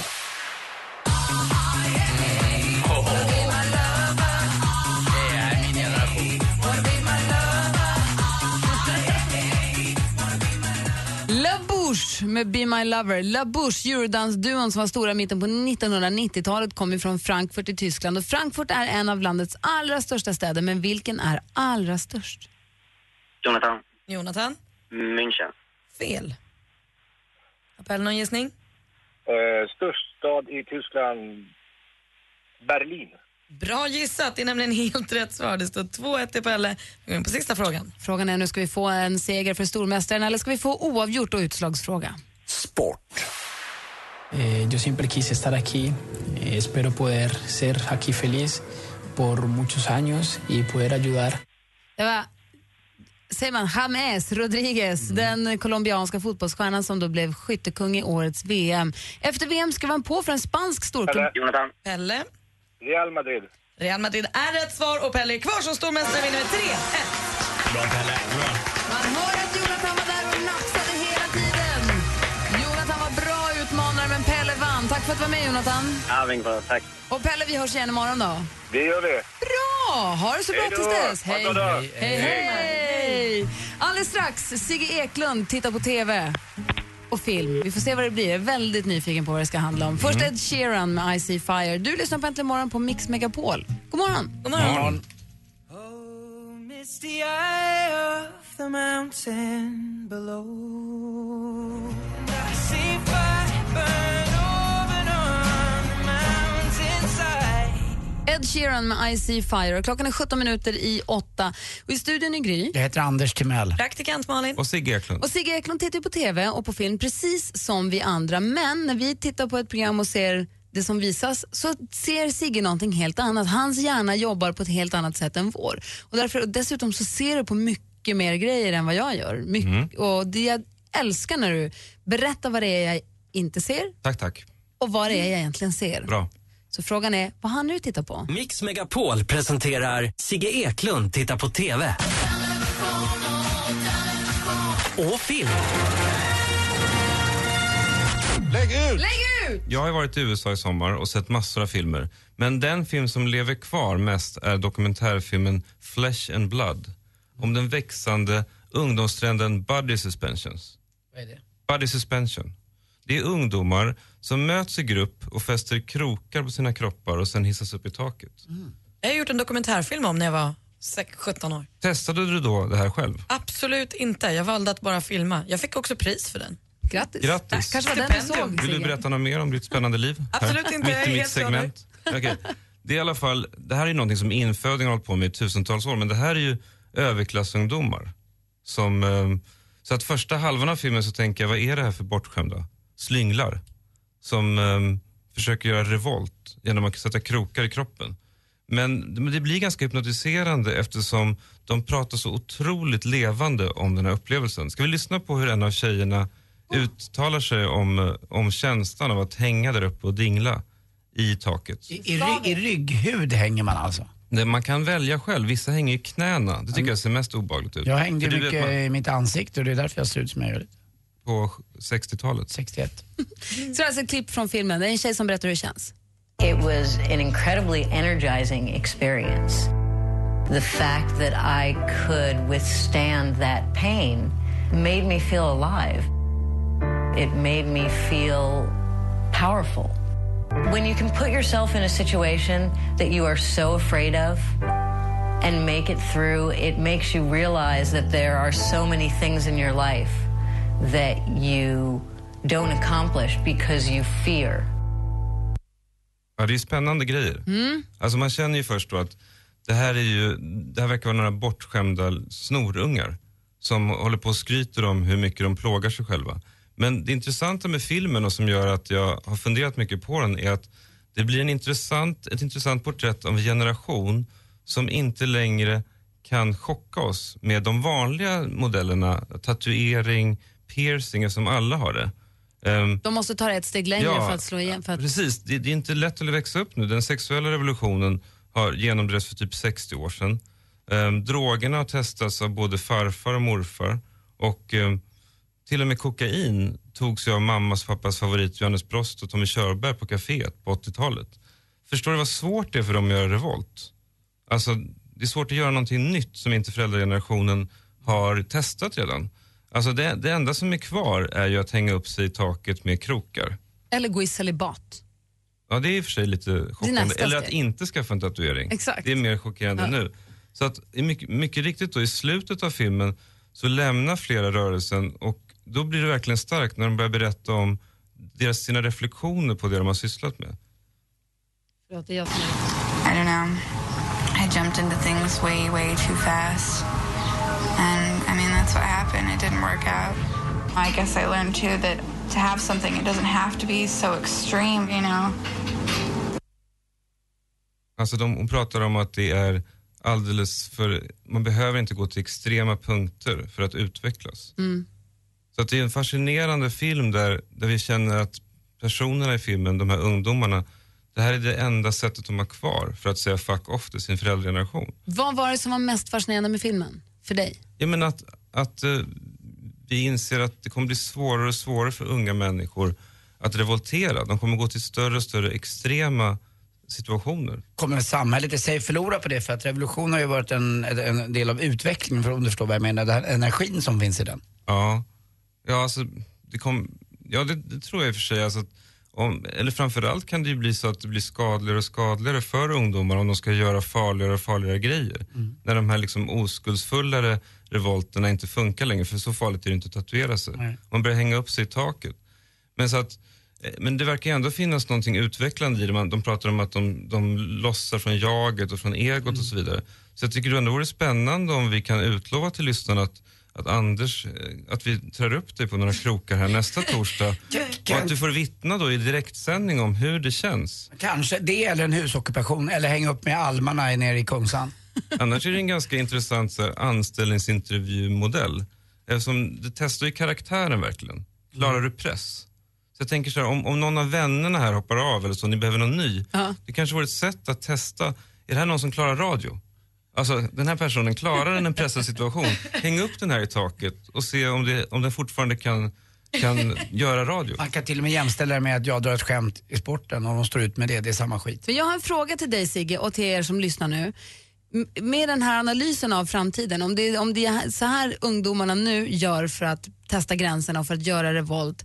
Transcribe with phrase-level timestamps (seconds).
[12.30, 13.22] Med Be My Lover.
[13.22, 18.18] La Bouche, eurodansduon som var stora i mitten på 1990-talet, kom från Frankfurt i Tyskland.
[18.18, 22.48] Och Frankfurt är en av landets allra största städer, men vilken är allra störst?
[23.42, 23.82] Jonathan.
[24.06, 24.56] Jonathan?
[24.90, 25.52] München.
[25.98, 26.34] Fel.
[27.78, 28.50] Appell, någon gissning?
[29.24, 31.46] Eh, störst stad i Tyskland,
[32.68, 33.10] Berlin.
[33.50, 35.56] Bra gissat, det är nämligen helt rätt svar.
[35.56, 36.76] Det står 2-1 till Pelle.
[37.04, 37.92] Vi går in på sista frågan.
[37.98, 41.34] Frågan är nu, ska vi få en seger för stormästaren eller ska vi få oavgjort
[41.34, 42.14] och utslagsfråga?
[44.32, 45.92] Eh, yo siempre quise estar aquí.
[46.40, 48.62] Eh, espero poder ser aquí feliz
[49.16, 51.38] por muchos años y poder ayudar.
[51.96, 52.24] Det var,
[53.30, 58.92] säger man, James Rodriguez, den colombianska fotbollsstjärnan som då blev skyttekung i årets VM.
[59.20, 61.30] Efter VM skrev han på för en spansk storklubb.
[61.34, 61.70] Jonathan.
[61.84, 62.24] Pelle?
[62.88, 63.42] Real Madrid.
[63.78, 67.72] Real Madrid är rätt svar och Pelle är kvar som stormästare vinner med 3-1.
[67.72, 68.48] Bra Pelle, bra.
[68.94, 71.82] Man hör att Jonathan var där och nafsade hela tiden.
[72.64, 74.88] Jonathan var bra utmanare, men Pelle vann.
[74.88, 75.84] Tack för att du var med, Jonathan.
[76.08, 76.82] Ja, tack.
[77.08, 78.32] Och Pelle, vi hörs igen imorgon då.
[78.72, 79.20] Det gör vi.
[79.46, 80.14] Bra!
[80.22, 81.22] Ha det så bra Hej tills dess.
[81.22, 81.44] Hej.
[81.44, 81.88] dag.
[81.94, 83.46] Hej, hej.
[83.78, 86.32] Alldeles strax, Sigge Eklund tittar på TV
[87.10, 87.60] och film.
[87.64, 88.24] Vi får se vad det blir.
[88.24, 89.98] Jag är väldigt nyfiken på vad det ska handla om.
[89.98, 91.78] Först Ed Sheeran med I See Fire.
[91.78, 93.66] Du lyssnar på Äntligen morgon på Mix Megapol.
[93.90, 94.30] God morgon.
[94.42, 95.02] God morgon.
[96.82, 97.22] It's the
[108.40, 109.78] Ed Sheeran med I See Fire.
[109.78, 111.54] Och Klockan är 17 minuter i 8.
[111.84, 112.70] Och I studion i Gry.
[112.74, 113.74] Jag heter Anders Timell.
[113.76, 114.56] Praktikant Malin.
[114.58, 115.24] Och Sigge Eklund.
[115.24, 118.40] Och Sigge Eklund tittar på TV och på film precis som vi andra.
[118.40, 122.62] Men när vi tittar på ett program och ser det som visas så ser Sigge
[122.62, 123.48] någonting helt annat.
[123.48, 125.80] Hans hjärna jobbar på ett helt annat sätt än vår.
[126.02, 129.42] Och därför, och dessutom så ser du på mycket mer grejer än vad jag gör.
[129.46, 130.62] Mycket, Och det jag
[131.00, 131.70] älskar när du
[132.04, 133.00] berättar vad det är jag
[133.32, 134.44] inte ser Tack, tack.
[134.78, 136.02] och vad det är jag egentligen ser.
[136.02, 136.28] Bra.
[136.70, 138.26] Så frågan är, vad han nu tittar på?
[138.28, 141.96] Mix Megapol presenterar Sigge Eklund tittar på TV.
[144.98, 145.48] Och film.
[148.52, 149.00] Lägg ut!
[149.00, 149.62] Lägg ut!
[149.68, 152.08] Jag har varit i USA i sommar och sett massor av filmer.
[152.36, 156.92] Men den film som lever kvar mest är dokumentärfilmen Flesh and Blood.
[157.36, 160.78] Om den växande ungdomstrenden Buddy Suspensions.
[161.14, 161.38] Vad är det?
[161.68, 162.52] Buddy Suspension.
[163.04, 167.44] Det är ungdomar som möts i grupp och fäster krokar på sina kroppar och sen
[167.44, 168.32] hissas upp i taket.
[169.00, 171.66] Jag har gjort en dokumentärfilm om när jag var sex- 17 år.
[171.80, 173.24] Testade du då det här själv?
[173.26, 174.26] Absolut inte.
[174.26, 175.44] Jag valde att bara filma.
[175.48, 176.58] Jag fick också pris för den.
[176.82, 177.22] Grattis.
[177.22, 177.72] Grattis.
[177.72, 180.22] Kanske var den du såg, Vill du berätta något mer om ditt spännande liv?
[180.32, 181.86] Absolut Här, inte, Mitt i mitt segment.
[182.06, 182.36] Okej.
[182.82, 185.28] Det, är i alla fall, det här är någonting som infödingar har hållit på med
[185.28, 186.56] i tusentals år, men det här är ju
[186.92, 188.12] överklassungdomar.
[188.64, 189.40] Som, ehm,
[189.82, 192.64] så att första halvan av filmen så tänker jag, vad är det här för bortskämda
[193.00, 193.60] slynglar?
[194.20, 195.00] Som ehm,
[195.34, 198.16] försöker göra revolt genom att sätta krokar i kroppen.
[198.68, 204.12] Men men det blir ganska hypnotiserande eftersom de pratar så otroligt levande om den här
[204.12, 204.70] upplevelsen.
[204.70, 206.28] Ska vi lyssna på hur en av tjejerna
[206.74, 210.62] uttalar sig om, eh, om känslan av att hänga där uppe och dingla
[211.16, 211.90] i taket?
[211.90, 214.06] I, i, ry- I rygghud hänger man alltså?
[214.28, 215.48] Nej, man kan välja själv.
[215.48, 216.62] Vissa hänger i knäna.
[216.62, 217.86] Det tycker jag ser mest obehagligt ut.
[217.86, 220.30] Jag hängde ju mycket man- i mitt ansikte och det är därför jag ser ut
[220.30, 220.66] som jag gör.
[221.30, 222.50] På 60-talet?
[222.50, 223.04] 61.
[223.76, 224.80] Så alltså ett klipp från filmen.
[224.80, 225.94] Det är en tjej som berättar hur det känns.
[226.42, 229.70] It was an incredibly energizing experience.
[230.48, 231.74] The fact that I
[232.06, 234.32] could withstand that pain
[234.72, 236.04] made me feel alive.
[237.16, 238.68] It made me feel
[239.32, 239.90] powerful.
[240.72, 244.38] When you can put yourself in a situation that you are so afraid of,
[245.42, 249.56] and make it through, it makes you realize that there are so many things in
[249.56, 250.29] your life
[250.92, 252.00] that you
[252.42, 254.64] don't accomplish because you fear.
[256.38, 257.42] Ja, det är spännande grejer.
[257.46, 257.82] Mm.
[257.98, 259.16] Alltså man känner ju först då att
[259.66, 260.36] det här är ju,
[260.74, 263.18] det här verkar vara några bortskämda snorungar
[263.58, 266.40] som håller på och skryter om hur mycket de plågar sig själva.
[266.74, 270.38] Men det intressanta med filmen och som gör att jag har funderat mycket på den
[270.38, 270.68] är att
[271.14, 274.26] det blir en intressant, ett intressant porträtt av en generation
[274.64, 275.82] som inte längre
[276.22, 280.38] kan chocka oss med de vanliga modellerna, tatuering,
[280.74, 282.10] piercing som alla har det.
[282.70, 284.82] Ehm, De måste ta det ett steg längre Ja, för att slå igen.
[284.82, 286.86] För att, Precis, det, det är inte lätt att växa upp nu.
[286.86, 288.20] Den sexuella revolutionen
[288.52, 290.40] har genomdrevs för typ 60 år sedan.
[290.90, 293.98] Ehm, drogerna har testats av både farfar och morfar.
[294.38, 295.00] Och ehm,
[295.68, 299.46] till och med kokain togs ju av mammas och pappas favorit Johannes Brost och Tommy
[299.46, 301.28] Körberg på kaféet på 80-talet.
[301.90, 303.92] Förstår du vad svårt det är för dem att göra revolt?
[304.50, 304.74] Alltså,
[305.14, 307.68] det är svårt att göra någonting nytt som inte föräldragenerationen
[308.04, 309.30] har testat redan.
[309.74, 312.84] Alltså det, det enda som är kvar är ju att hänga upp sig i taket
[312.84, 313.58] med krokar.
[313.90, 315.02] eller gå i celibat.
[315.70, 317.04] Ja, det är i och för sig lite chockande.
[317.04, 318.70] nästa Eller att inte skaffa en tatuering.
[318.72, 319.04] Exakt.
[319.04, 319.88] Det är mer chockerande Ja.
[319.88, 320.12] nu.
[320.52, 323.16] Så att i mycket, mycket riktigt då i slutet av filmen
[323.52, 327.78] så lämnar flera rörelsen och då blir det verkligen starkt när de börjar berätta om
[328.14, 330.56] deras, sina reflektioner på det de har sysslat med.
[331.88, 333.12] Förlåt, det är jag som är...
[333.12, 333.58] I don't know.
[334.36, 336.84] I jumped into things way, way too fast.
[338.70, 339.28] That's what happened.
[339.34, 340.16] It didn't work out.
[340.76, 341.98] I guess I learned too that
[342.32, 345.32] to have something, it doesn't have to be so extreme, you know?
[347.98, 349.62] Alltså de, hon pratar om att det är
[350.02, 354.54] alldeles för, man behöver inte gå till extrema punkter för att utvecklas.
[354.58, 354.86] Mm.
[355.54, 358.34] Så att det är en fascinerande film där, där vi känner att
[358.80, 360.64] personerna i filmen, de här ungdomarna,
[361.14, 364.00] det här är det enda sättet de har kvar för att säga fuck off till
[364.00, 364.94] sin föräldrageneration.
[365.04, 367.60] Vad var det som var mest fascinerande med filmen för dig?
[367.78, 368.98] Jag menar att, att eh,
[369.88, 372.94] vi inser att det kommer bli svårare och svårare för unga människor
[373.38, 374.24] att revoltera.
[374.24, 376.38] De kommer gå till större och större extrema
[376.88, 377.62] situationer.
[377.74, 379.40] Kommer samhället i sig förlora på det?
[379.40, 382.66] För att revolution har ju varit en, en del av utvecklingen, för om du förstår
[382.66, 384.40] vad jag menar, den här energin som finns i den.
[384.66, 385.04] Ja,
[385.66, 386.00] ja, alltså,
[386.42, 388.44] det, kom, ja det, det tror jag i och för sig.
[388.44, 388.68] Alltså, att
[389.20, 392.70] om, eller framförallt kan det ju bli så att det blir skadligare och skadligare för
[392.70, 395.26] ungdomar om de ska göra farligare och farligare grejer.
[395.64, 399.86] När de här liksom oskuldsfullare revolterna inte funkar längre, för så farligt är det inte
[399.86, 400.54] att tatuera sig.
[400.56, 400.78] Nej.
[400.90, 402.16] Man börjar hänga upp sig i taket.
[402.76, 403.18] Men, så att,
[403.62, 405.92] eh, men det verkar ändå finnas någonting utvecklande i det.
[405.92, 409.56] Man, de pratar om att de, de lossar från jaget och från egot och så
[409.56, 409.82] vidare.
[410.14, 413.66] Så jag tycker det ändå vore spännande om vi kan utlova till lyssnarna att, att
[413.66, 414.32] Anders, eh,
[414.70, 417.28] att vi trär upp dig på några krokar här nästa torsdag.
[417.90, 420.90] Och att du får vittna då i direktsändning om hur det känns.
[420.98, 424.72] Kanske det eller en husockupation eller hänga upp med almarna nere i Kungsan.
[425.18, 428.64] Annars är det en ganska intressant så här, anställningsintervjumodell.
[429.06, 431.24] Eftersom det testar ju karaktären verkligen.
[431.54, 432.46] Klarar du press?
[432.96, 435.46] Så jag tänker så här, om, om någon av vännerna här hoppar av eller så,
[435.46, 436.24] ni behöver någon ny.
[436.66, 438.14] Det kanske vore ett sätt att testa, är
[438.46, 439.60] det här någon som klarar radio?
[440.16, 442.46] Alltså den här personen, klarar den en pressad situation?
[442.72, 445.92] Häng upp den här i taket och se om, det, om den fortfarande kan,
[446.40, 447.54] kan göra radio.
[447.58, 450.26] Man kan till och med jämställa det med att jag drar ett skämt i sporten
[450.26, 451.64] och de står ut med det, det är samma skit.
[451.64, 454.12] För jag har en fråga till dig Sigge och till er som lyssnar nu.
[454.74, 458.74] M- Med den här analysen av framtiden, om det, om det är så här ungdomarna
[458.74, 461.84] nu gör för att testa gränserna och för att göra revolt.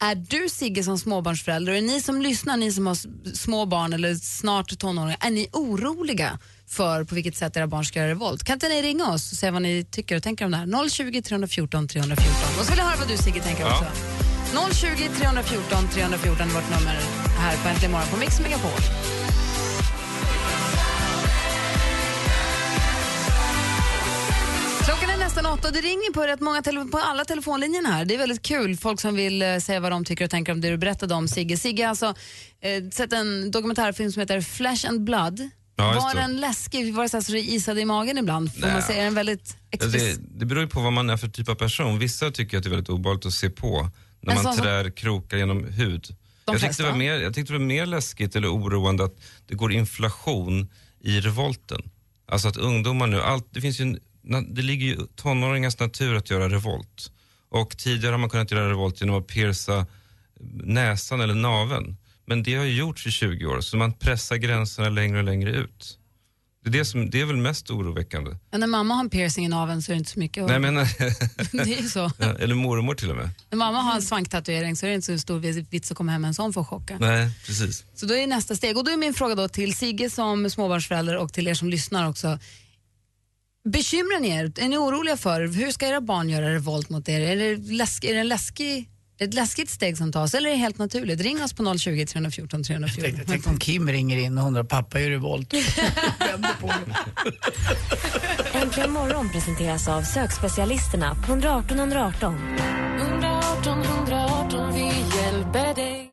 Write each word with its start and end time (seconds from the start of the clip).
Är 0.00 0.14
du 0.14 0.48
Sigge 0.48 0.82
som 0.84 0.98
småbarnsförälder 0.98 1.72
och 1.72 1.78
är 1.78 1.82
ni 1.82 2.00
som 2.00 2.22
lyssnar, 2.22 2.56
ni 2.56 2.72
som 2.72 2.86
har 2.86 2.96
små 3.34 3.66
barn 3.66 3.92
eller 3.92 4.14
snart 4.14 4.78
tonåringar, 4.78 5.16
är 5.20 5.30
ni 5.30 5.48
oroliga 5.52 6.38
för 6.68 7.04
på 7.04 7.14
vilket 7.14 7.36
sätt 7.36 7.56
era 7.56 7.66
barn 7.66 7.84
ska 7.84 7.98
göra 7.98 8.10
revolt? 8.10 8.44
Kan 8.44 8.54
inte 8.54 8.68
ni 8.68 8.82
ringa 8.82 9.06
oss 9.12 9.32
och 9.32 9.38
säga 9.38 9.52
vad 9.52 9.62
ni 9.62 9.84
tycker 9.90 10.16
och 10.16 10.22
tänker 10.22 10.44
om 10.44 10.50
det 10.50 10.56
här? 10.56 10.88
020 10.88 11.22
314 11.22 11.88
314. 11.88 12.34
Och 12.58 12.64
så 12.64 12.70
vill 12.70 12.78
jag 12.78 12.84
höra 12.86 12.96
vad 12.98 13.08
du 13.08 13.16
Sigge 13.16 13.40
tänker 13.40 13.62
Ja. 13.62 13.70
också. 13.78 14.74
020 14.74 15.08
314 15.18 15.88
314 15.92 16.48
är 16.48 16.54
vårt 16.54 16.70
nummer 16.78 16.98
här 17.38 17.56
på 17.62 17.68
Äntligen 17.68 17.92
morgon 17.92 18.08
på 18.08 18.16
Mix 18.16 18.40
Megapol. 18.40 18.80
Klockan 24.84 25.10
är 25.10 25.18
nästan 25.18 25.46
åtta 25.46 25.68
och 25.68 25.74
det 25.74 25.80
ringer 25.80 26.12
på 26.12 26.22
rätt 26.26 26.40
många 26.40 26.62
på 26.92 26.98
alla 26.98 27.24
telefonlinjerna 27.24 27.88
här. 27.88 28.04
Det 28.04 28.14
är 28.14 28.18
väldigt 28.18 28.42
kul. 28.42 28.76
Folk 28.76 29.00
som 29.00 29.14
vill 29.14 29.42
eh, 29.42 29.58
säga 29.58 29.80
vad 29.80 29.92
de 29.92 30.04
tycker 30.04 30.24
och 30.24 30.30
tänker 30.30 30.52
om 30.52 30.60
det 30.60 30.70
du 30.70 30.76
berättade 30.76 31.14
om 31.14 31.28
Sigge. 31.28 31.56
Sigge 31.56 31.82
har 31.82 31.88
alltså 31.90 32.14
eh, 32.60 32.90
sett 32.92 33.12
en 33.12 33.50
dokumentärfilm 33.50 34.12
som 34.12 34.20
heter 34.20 34.40
Flesh 34.40 34.88
and 34.88 35.04
Blood. 35.04 35.48
Ja, 35.78 35.92
var 36.00 36.14
den 36.14 36.36
läskig? 36.36 36.94
Var 36.94 37.02
det 37.02 37.08
så 37.08 37.16
här 37.16 37.22
så 37.22 37.32
det 37.32 37.40
isade 37.40 37.80
i 37.80 37.84
magen 37.84 38.18
ibland? 38.18 38.54
Får 38.54 38.60
man 38.68 38.82
säga 38.82 39.04
den 39.04 39.14
väldigt? 39.14 39.56
Det, 39.70 40.16
det 40.38 40.46
beror 40.46 40.62
ju 40.62 40.68
på 40.68 40.80
vad 40.80 40.92
man 40.92 41.10
är 41.10 41.16
för 41.16 41.28
typ 41.28 41.48
av 41.48 41.54
person. 41.54 41.98
Vissa 41.98 42.30
tycker 42.30 42.56
att 42.58 42.62
det 42.64 42.68
är 42.68 42.70
väldigt 42.70 42.88
obehagligt 42.88 43.26
att 43.26 43.32
se 43.34 43.50
på 43.50 43.90
när 44.20 44.34
man 44.34 44.44
så- 44.44 44.52
så- 44.52 44.62
trär 44.62 44.90
krokar 44.90 45.36
genom 45.36 45.64
hud. 45.64 46.06
Jag 46.46 46.60
tyckte, 46.60 46.82
det 46.82 46.88
var 46.90 46.96
mer, 46.96 47.20
jag 47.20 47.34
tyckte 47.34 47.52
det 47.52 47.58
var 47.58 47.66
mer 47.66 47.86
läskigt 47.86 48.36
eller 48.36 48.48
oroande 48.52 49.04
att 49.04 49.16
det 49.46 49.54
går 49.54 49.72
inflation 49.72 50.68
i 51.00 51.20
revolten. 51.20 51.82
Alltså 52.28 52.48
att 52.48 52.56
ungdomar 52.56 53.06
nu, 53.06 53.20
allt, 53.22 53.46
det, 53.50 53.60
finns 53.60 53.80
ju, 53.80 53.98
det 54.48 54.62
ligger 54.62 54.86
ju 54.86 54.96
tonåringars 55.16 55.78
natur 55.78 56.14
att 56.16 56.30
göra 56.30 56.48
revolt. 56.48 57.10
Och 57.50 57.76
tidigare 57.78 58.12
har 58.12 58.18
man 58.18 58.30
kunnat 58.30 58.50
göra 58.50 58.70
revolt 58.70 59.00
genom 59.00 59.16
att 59.20 59.26
pierca 59.26 59.86
näsan 60.64 61.20
eller 61.20 61.34
naveln. 61.34 61.96
Men 62.28 62.42
det 62.42 62.54
har 62.54 62.64
ju 62.64 62.74
gjorts 62.74 63.06
i 63.06 63.10
20 63.10 63.46
år, 63.46 63.60
så 63.60 63.76
man 63.76 63.92
pressar 63.92 64.36
gränserna 64.36 64.88
längre 64.88 65.18
och 65.18 65.24
längre 65.24 65.50
ut. 65.50 65.98
Det 66.64 66.68
är, 66.68 66.72
det 66.72 66.84
som, 66.84 67.10
det 67.10 67.20
är 67.20 67.24
väl 67.24 67.36
mest 67.36 67.70
oroväckande. 67.70 68.30
Ja, 68.50 68.58
när 68.58 68.66
mamma 68.66 68.94
har 68.94 69.00
en 69.00 69.10
piercing 69.10 69.46
i 69.46 69.48
naveln 69.48 69.82
så 69.82 69.92
är 69.92 69.94
det 69.94 69.98
inte 69.98 70.10
så 70.10 70.18
mycket. 70.18 70.46
Nej, 70.46 70.58
men, 70.58 70.74
det 71.52 71.78
är 71.78 71.88
så. 71.88 72.10
Ja, 72.18 72.34
eller 72.38 72.54
mormor 72.54 72.94
till 72.94 73.10
och 73.10 73.16
med. 73.16 73.30
När 73.50 73.58
mamma 73.58 73.78
har 73.80 73.94
en 73.94 74.02
svanktatuering 74.02 74.76
så 74.76 74.86
är 74.86 74.90
det 74.90 74.94
inte 74.94 75.06
så 75.06 75.18
stor 75.18 75.38
vits 75.70 75.90
att 75.90 75.96
komma 75.96 76.12
hem 76.12 76.22
med 76.22 76.28
en 76.28 76.34
sån 76.34 76.52
för 76.52 76.60
att 76.60 76.66
chocka. 76.66 76.98
Nej, 77.00 77.30
precis. 77.46 77.84
Så 77.94 78.06
då 78.06 78.14
är 78.14 78.26
nästa 78.26 78.56
steg. 78.56 78.76
Och 78.76 78.84
då 78.84 78.90
är 78.90 78.96
min 78.96 79.14
fråga 79.14 79.34
då 79.34 79.48
till 79.48 79.74
Sigge 79.74 80.10
som 80.10 80.50
småbarnsförälder 80.50 81.16
och 81.16 81.32
till 81.32 81.48
er 81.48 81.54
som 81.54 81.70
lyssnar 81.70 82.08
också. 82.08 82.38
Bekymrar 83.68 84.20
ni 84.20 84.28
er? 84.28 84.52
Är 84.58 84.68
ni 84.68 84.76
oroliga 84.76 85.16
för 85.16 85.40
hur 85.40 85.70
ska 85.70 85.86
era 85.86 86.00
barn 86.00 86.28
göra 86.28 86.54
revolt 86.54 86.90
mot 86.90 87.08
er? 87.08 87.20
Är 87.20 87.36
det, 87.36 87.72
läsk, 87.72 88.04
är 88.04 88.14
det 88.14 88.20
en 88.20 88.28
läskig, 88.28 88.88
ett 89.18 89.34
läskigt 89.34 89.70
steg 89.70 89.98
som 89.98 90.12
tas 90.12 90.34
eller 90.34 90.48
är 90.48 90.52
det 90.52 90.58
helt 90.58 90.78
naturligt? 90.78 91.20
Ring 91.20 91.42
oss 91.42 91.52
på 91.52 91.78
020 91.78 92.06
314 92.06 92.62
314. 92.62 93.12
Tänk, 93.14 93.28
tänk 93.28 93.46
om 93.46 93.58
Kim 93.58 93.88
ringer 93.88 94.18
in 94.18 94.38
och 94.38 94.46
undrar 94.46 94.64
pappa 94.64 95.00
gör 95.00 95.10
revolt. 95.10 95.52
Äntligen 98.52 98.90
morgon 98.92 99.32
presenteras 99.32 99.88
av 99.88 100.02
sökspecialisterna 100.02 101.14
på 101.14 101.32
118 101.32 101.78
118. 101.78 102.34
118 103.00 103.82
118, 103.82 104.74
vi 104.74 104.84
hjälper 105.18 105.74
dig. 105.74 106.12